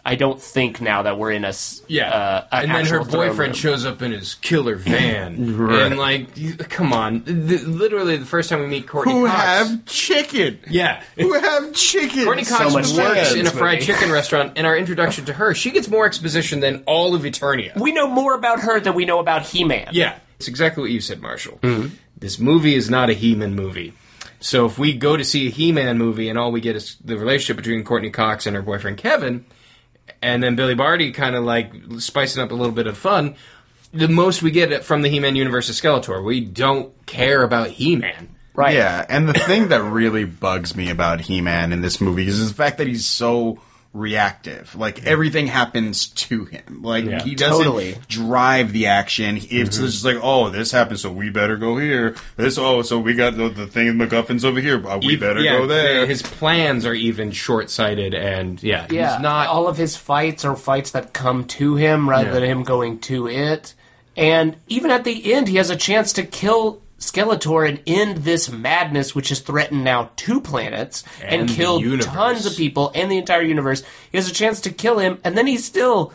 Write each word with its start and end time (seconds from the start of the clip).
I 0.04 0.14
don't 0.14 0.40
think 0.40 0.80
now 0.80 1.02
that 1.02 1.18
we're 1.18 1.32
in 1.32 1.44
a 1.44 1.48
s- 1.48 1.82
Yeah, 1.86 2.10
uh, 2.10 2.46
a 2.50 2.54
and 2.56 2.70
then 2.70 2.86
her 2.86 3.04
boyfriend 3.04 3.38
room. 3.38 3.52
shows 3.54 3.84
up 3.84 4.00
in 4.02 4.12
his 4.12 4.34
killer 4.34 4.76
van, 4.76 5.56
Right. 5.58 5.82
and 5.82 5.98
like, 5.98 6.68
come 6.70 6.92
on, 6.92 7.22
Th- 7.22 7.62
literally 7.62 8.16
the 8.16 8.24
first 8.26 8.48
time 8.50 8.60
we 8.60 8.66
meet 8.66 8.86
Courteney 8.86 9.12
Who 9.14 9.26
Cox, 9.26 9.38
have 9.42 9.84
chicken? 9.86 10.60
yeah, 10.70 11.02
Who 11.16 11.32
have 11.34 11.72
chicken? 11.74 12.24
Courteney 12.24 12.44
So 12.44 12.56
Cox 12.56 12.72
much 12.72 12.92
works 12.96 13.28
chicken 13.28 13.40
in 13.40 13.46
a 13.46 13.50
fried 13.50 13.82
chicken 13.82 14.10
restaurant, 14.10 14.52
and 14.56 14.66
our 14.66 14.76
introduction 14.76 15.26
to 15.26 15.32
her, 15.32 15.54
she 15.54 15.70
gets 15.70 15.88
more 15.88 16.06
exposition 16.06 16.60
than 16.60 16.84
all 16.86 17.14
of 17.14 17.22
Eternia. 17.22 17.78
We 17.78 17.92
know 17.92 18.06
more 18.08 18.34
about 18.34 18.60
her 18.60 18.80
than 18.80 18.94
we 18.94 19.04
know 19.04 19.18
about 19.18 19.42
He-Man. 19.42 19.88
Yeah, 19.92 20.18
it's 20.38 20.48
exactly 20.48 20.82
what 20.82 20.90
you 20.90 21.00
said, 21.00 21.20
Marshall. 21.20 21.58
Mm-hmm. 21.62 21.94
This 22.18 22.38
movie 22.38 22.74
is 22.74 22.88
not 22.90 23.10
a 23.10 23.12
He-Man 23.14 23.54
movie. 23.54 23.92
So 24.40 24.64
if 24.64 24.78
we 24.78 24.94
go 24.94 25.16
to 25.16 25.24
see 25.24 25.48
a 25.48 25.50
He-Man 25.50 25.98
movie 25.98 26.30
and 26.30 26.38
all 26.38 26.50
we 26.52 26.62
get 26.62 26.74
is 26.76 26.96
the 27.04 27.18
relationship 27.18 27.58
between 27.58 27.84
Courteney 27.84 28.10
Cox 28.10 28.46
and 28.46 28.56
her 28.56 28.62
boyfriend 28.62 28.96
Kevin, 28.96 29.44
and 30.22 30.42
then 30.42 30.56
Billy 30.56 30.74
Barty 30.74 31.12
kind 31.12 31.36
of 31.36 31.44
like 31.44 31.72
spicing 31.98 32.42
up 32.42 32.50
a 32.50 32.54
little 32.54 32.72
bit 32.72 32.86
of 32.86 32.96
fun, 32.96 33.36
the 33.92 34.08
most 34.08 34.42
we 34.42 34.50
get 34.50 34.84
from 34.84 35.02
the 35.02 35.08
He-Man 35.08 35.36
universe 35.36 35.68
is 35.68 35.80
Skeletor. 35.80 36.24
We 36.24 36.40
don't 36.40 37.06
care 37.06 37.42
about 37.42 37.68
He-Man. 37.68 38.36
Right. 38.54 38.74
Yeah, 38.74 39.04
and 39.08 39.28
the 39.28 39.32
thing 39.32 39.68
that 39.68 39.82
really 39.82 40.24
bugs 40.24 40.76
me 40.76 40.90
about 40.90 41.20
He-Man 41.20 41.72
in 41.72 41.80
this 41.80 42.00
movie 42.00 42.26
is 42.26 42.48
the 42.48 42.54
fact 42.54 42.78
that 42.78 42.86
he's 42.86 43.06
so 43.06 43.60
reactive. 43.92 44.74
Like 44.76 45.04
everything 45.04 45.46
happens 45.48 46.08
to 46.08 46.44
him. 46.44 46.82
Like 46.82 47.04
Yeah. 47.06 47.22
he 47.22 47.34
doesn't 47.34 47.64
Totally. 47.64 47.96
drive 48.08 48.72
the 48.72 48.86
action. 48.86 49.36
It's 49.36 49.46
Mm-hmm. 49.50 49.84
just 49.86 50.04
like, 50.04 50.18
oh, 50.22 50.50
this 50.50 50.70
happened, 50.70 51.00
so 51.00 51.10
we 51.10 51.30
better 51.30 51.56
go 51.56 51.76
here. 51.76 52.14
This, 52.36 52.56
oh, 52.58 52.82
so 52.82 52.98
we 53.00 53.14
got 53.14 53.36
the, 53.36 53.48
the 53.48 53.66
thing, 53.66 53.88
MacGuffin's 53.94 54.44
over 54.44 54.60
here. 54.60 54.84
Uh, 54.86 54.98
we 54.98 55.16
better 55.16 55.40
yeah, 55.40 55.58
go 55.58 55.66
there. 55.66 56.06
His 56.06 56.22
plans 56.22 56.86
are 56.86 56.94
even 56.94 57.32
short-sighted, 57.32 58.14
and 58.14 58.62
yeah, 58.62 58.86
Yeah, 58.90 59.14
he's 59.14 59.22
not. 59.22 59.48
all 59.48 59.66
of 59.68 59.76
his 59.76 59.96
fights 59.96 60.44
are 60.44 60.54
fights 60.56 60.92
that 60.92 61.12
come 61.12 61.44
to 61.58 61.74
him 61.76 62.08
rather 62.08 62.28
Yeah. 62.28 62.32
than 62.34 62.42
him 62.44 62.62
going 62.62 63.00
to 63.00 63.28
it. 63.28 63.74
And 64.16 64.56
even 64.68 64.90
at 64.90 65.04
the 65.04 65.32
end, 65.34 65.48
he 65.48 65.56
has 65.56 65.70
a 65.70 65.76
chance 65.76 66.14
to 66.14 66.22
kill 66.24 66.80
Skeletor 67.00 67.68
and 67.68 67.82
end 67.86 68.18
this 68.18 68.50
madness, 68.50 69.14
which 69.14 69.30
has 69.30 69.40
threatened 69.40 69.82
now 69.84 70.10
two 70.16 70.40
planets 70.40 71.02
and, 71.24 71.40
And 71.42 71.50
killed 71.50 71.82
tons 72.02 72.46
of 72.46 72.56
people 72.56 72.92
and 72.94 73.10
the 73.10 73.18
entire 73.18 73.42
universe. 73.42 73.82
He 74.12 74.18
has 74.18 74.30
a 74.30 74.34
chance 74.34 74.60
to 74.62 74.70
kill 74.70 74.98
him, 74.98 75.18
and 75.24 75.36
then 75.36 75.46
he 75.46 75.56
still 75.56 76.12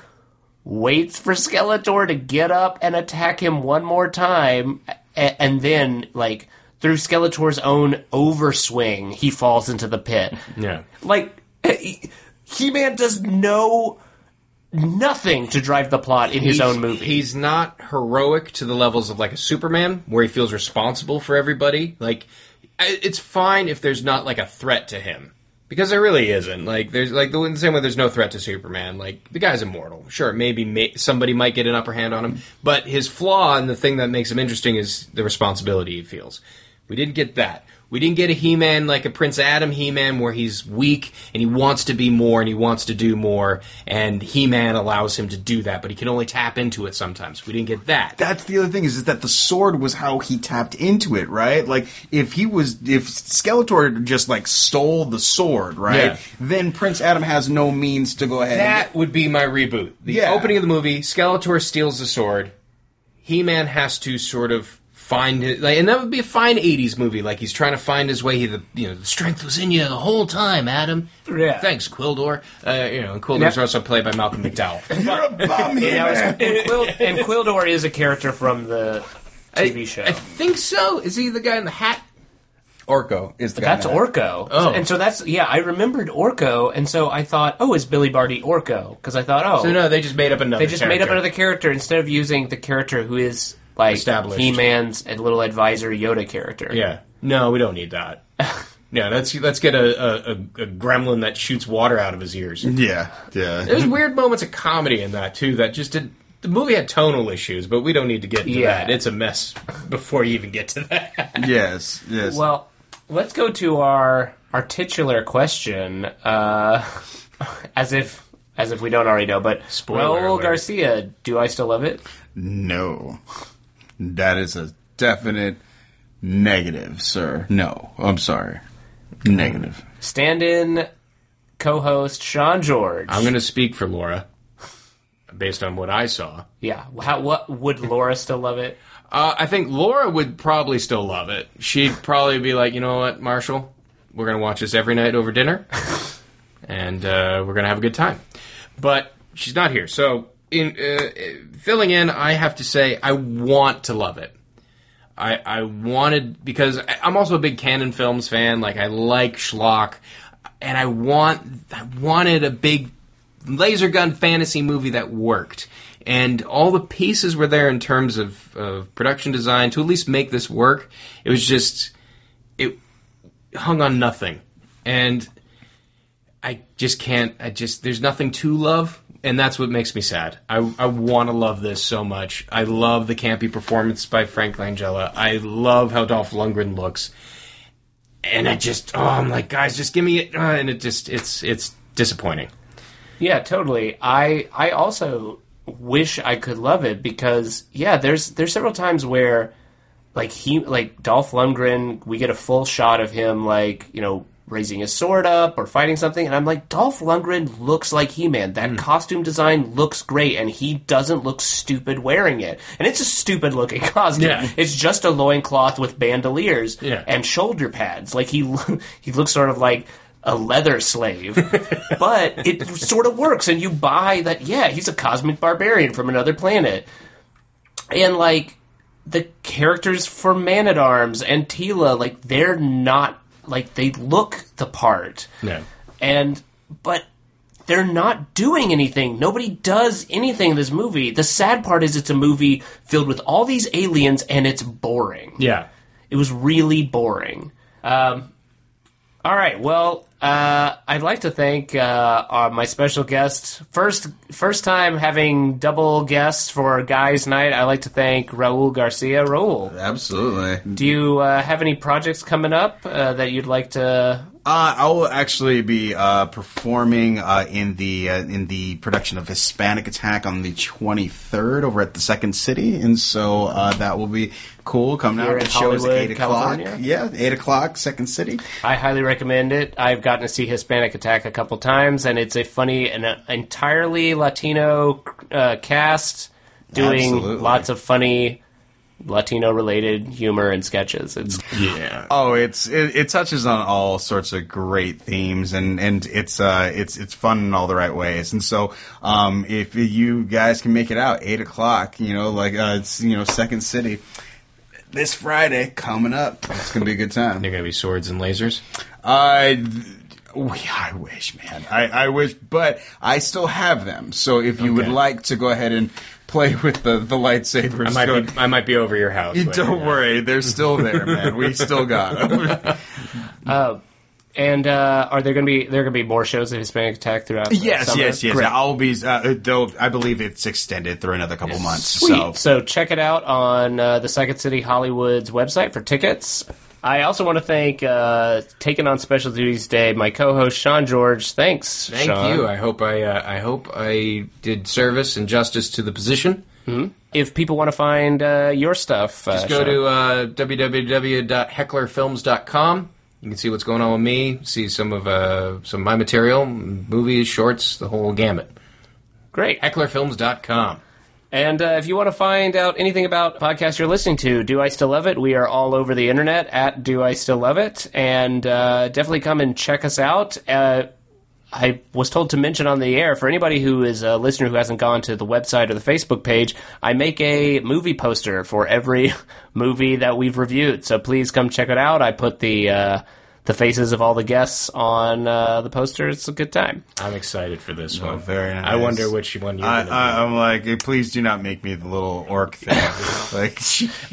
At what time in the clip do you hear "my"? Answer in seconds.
59.29-59.43, 252.53-252.65, 339.93-340.11, 355.85-355.95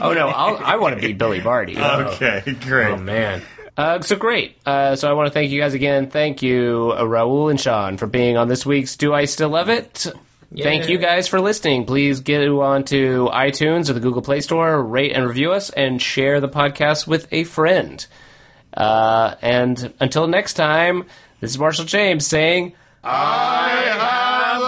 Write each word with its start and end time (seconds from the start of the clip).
Oh 0.00 0.12
no, 0.12 0.28
I'll, 0.28 0.58
I 0.58 0.76
want 0.76 0.96
to 1.00 1.04
be 1.04 1.12
Billy 1.14 1.40
Barty. 1.40 1.76
okay, 1.78 2.42
great. 2.60 2.92
Oh 2.92 2.98
man. 2.98 3.42
Uh, 3.76 4.00
so 4.02 4.16
great. 4.16 4.56
Uh, 4.66 4.96
so 4.96 5.08
I 5.08 5.14
want 5.14 5.28
to 5.28 5.32
thank 5.32 5.50
you 5.50 5.60
guys 5.60 5.74
again. 5.74 6.10
Thank 6.10 6.42
you, 6.42 6.92
uh, 6.94 7.02
Raul 7.02 7.50
and 7.50 7.60
Sean, 7.60 7.96
for 7.96 8.06
being 8.06 8.36
on 8.36 8.48
this 8.48 8.66
week's 8.66 8.96
Do 8.96 9.14
I 9.14 9.24
Still 9.24 9.48
Love 9.48 9.70
It? 9.70 10.06
Thank 10.54 10.90
you 10.90 10.98
guys 10.98 11.28
for 11.28 11.40
listening. 11.40 11.86
Please 11.86 12.20
get 12.20 12.46
on 12.46 12.84
to 12.84 13.30
iTunes 13.32 13.88
or 13.88 13.94
the 13.94 14.00
Google 14.00 14.20
Play 14.20 14.40
Store, 14.40 14.82
rate 14.82 15.12
and 15.12 15.26
review 15.26 15.52
us, 15.52 15.70
and 15.70 16.00
share 16.00 16.40
the 16.40 16.48
podcast 16.48 17.06
with 17.06 17.26
a 17.32 17.44
friend. 17.44 18.06
Uh, 18.74 19.34
and 19.40 19.94
until 19.98 20.26
next 20.26 20.54
time, 20.54 21.06
this 21.40 21.52
is 21.52 21.58
Marshall 21.58 21.86
James 21.86 22.26
saying, 22.26 22.74
I 23.02 23.70
have 23.70 24.62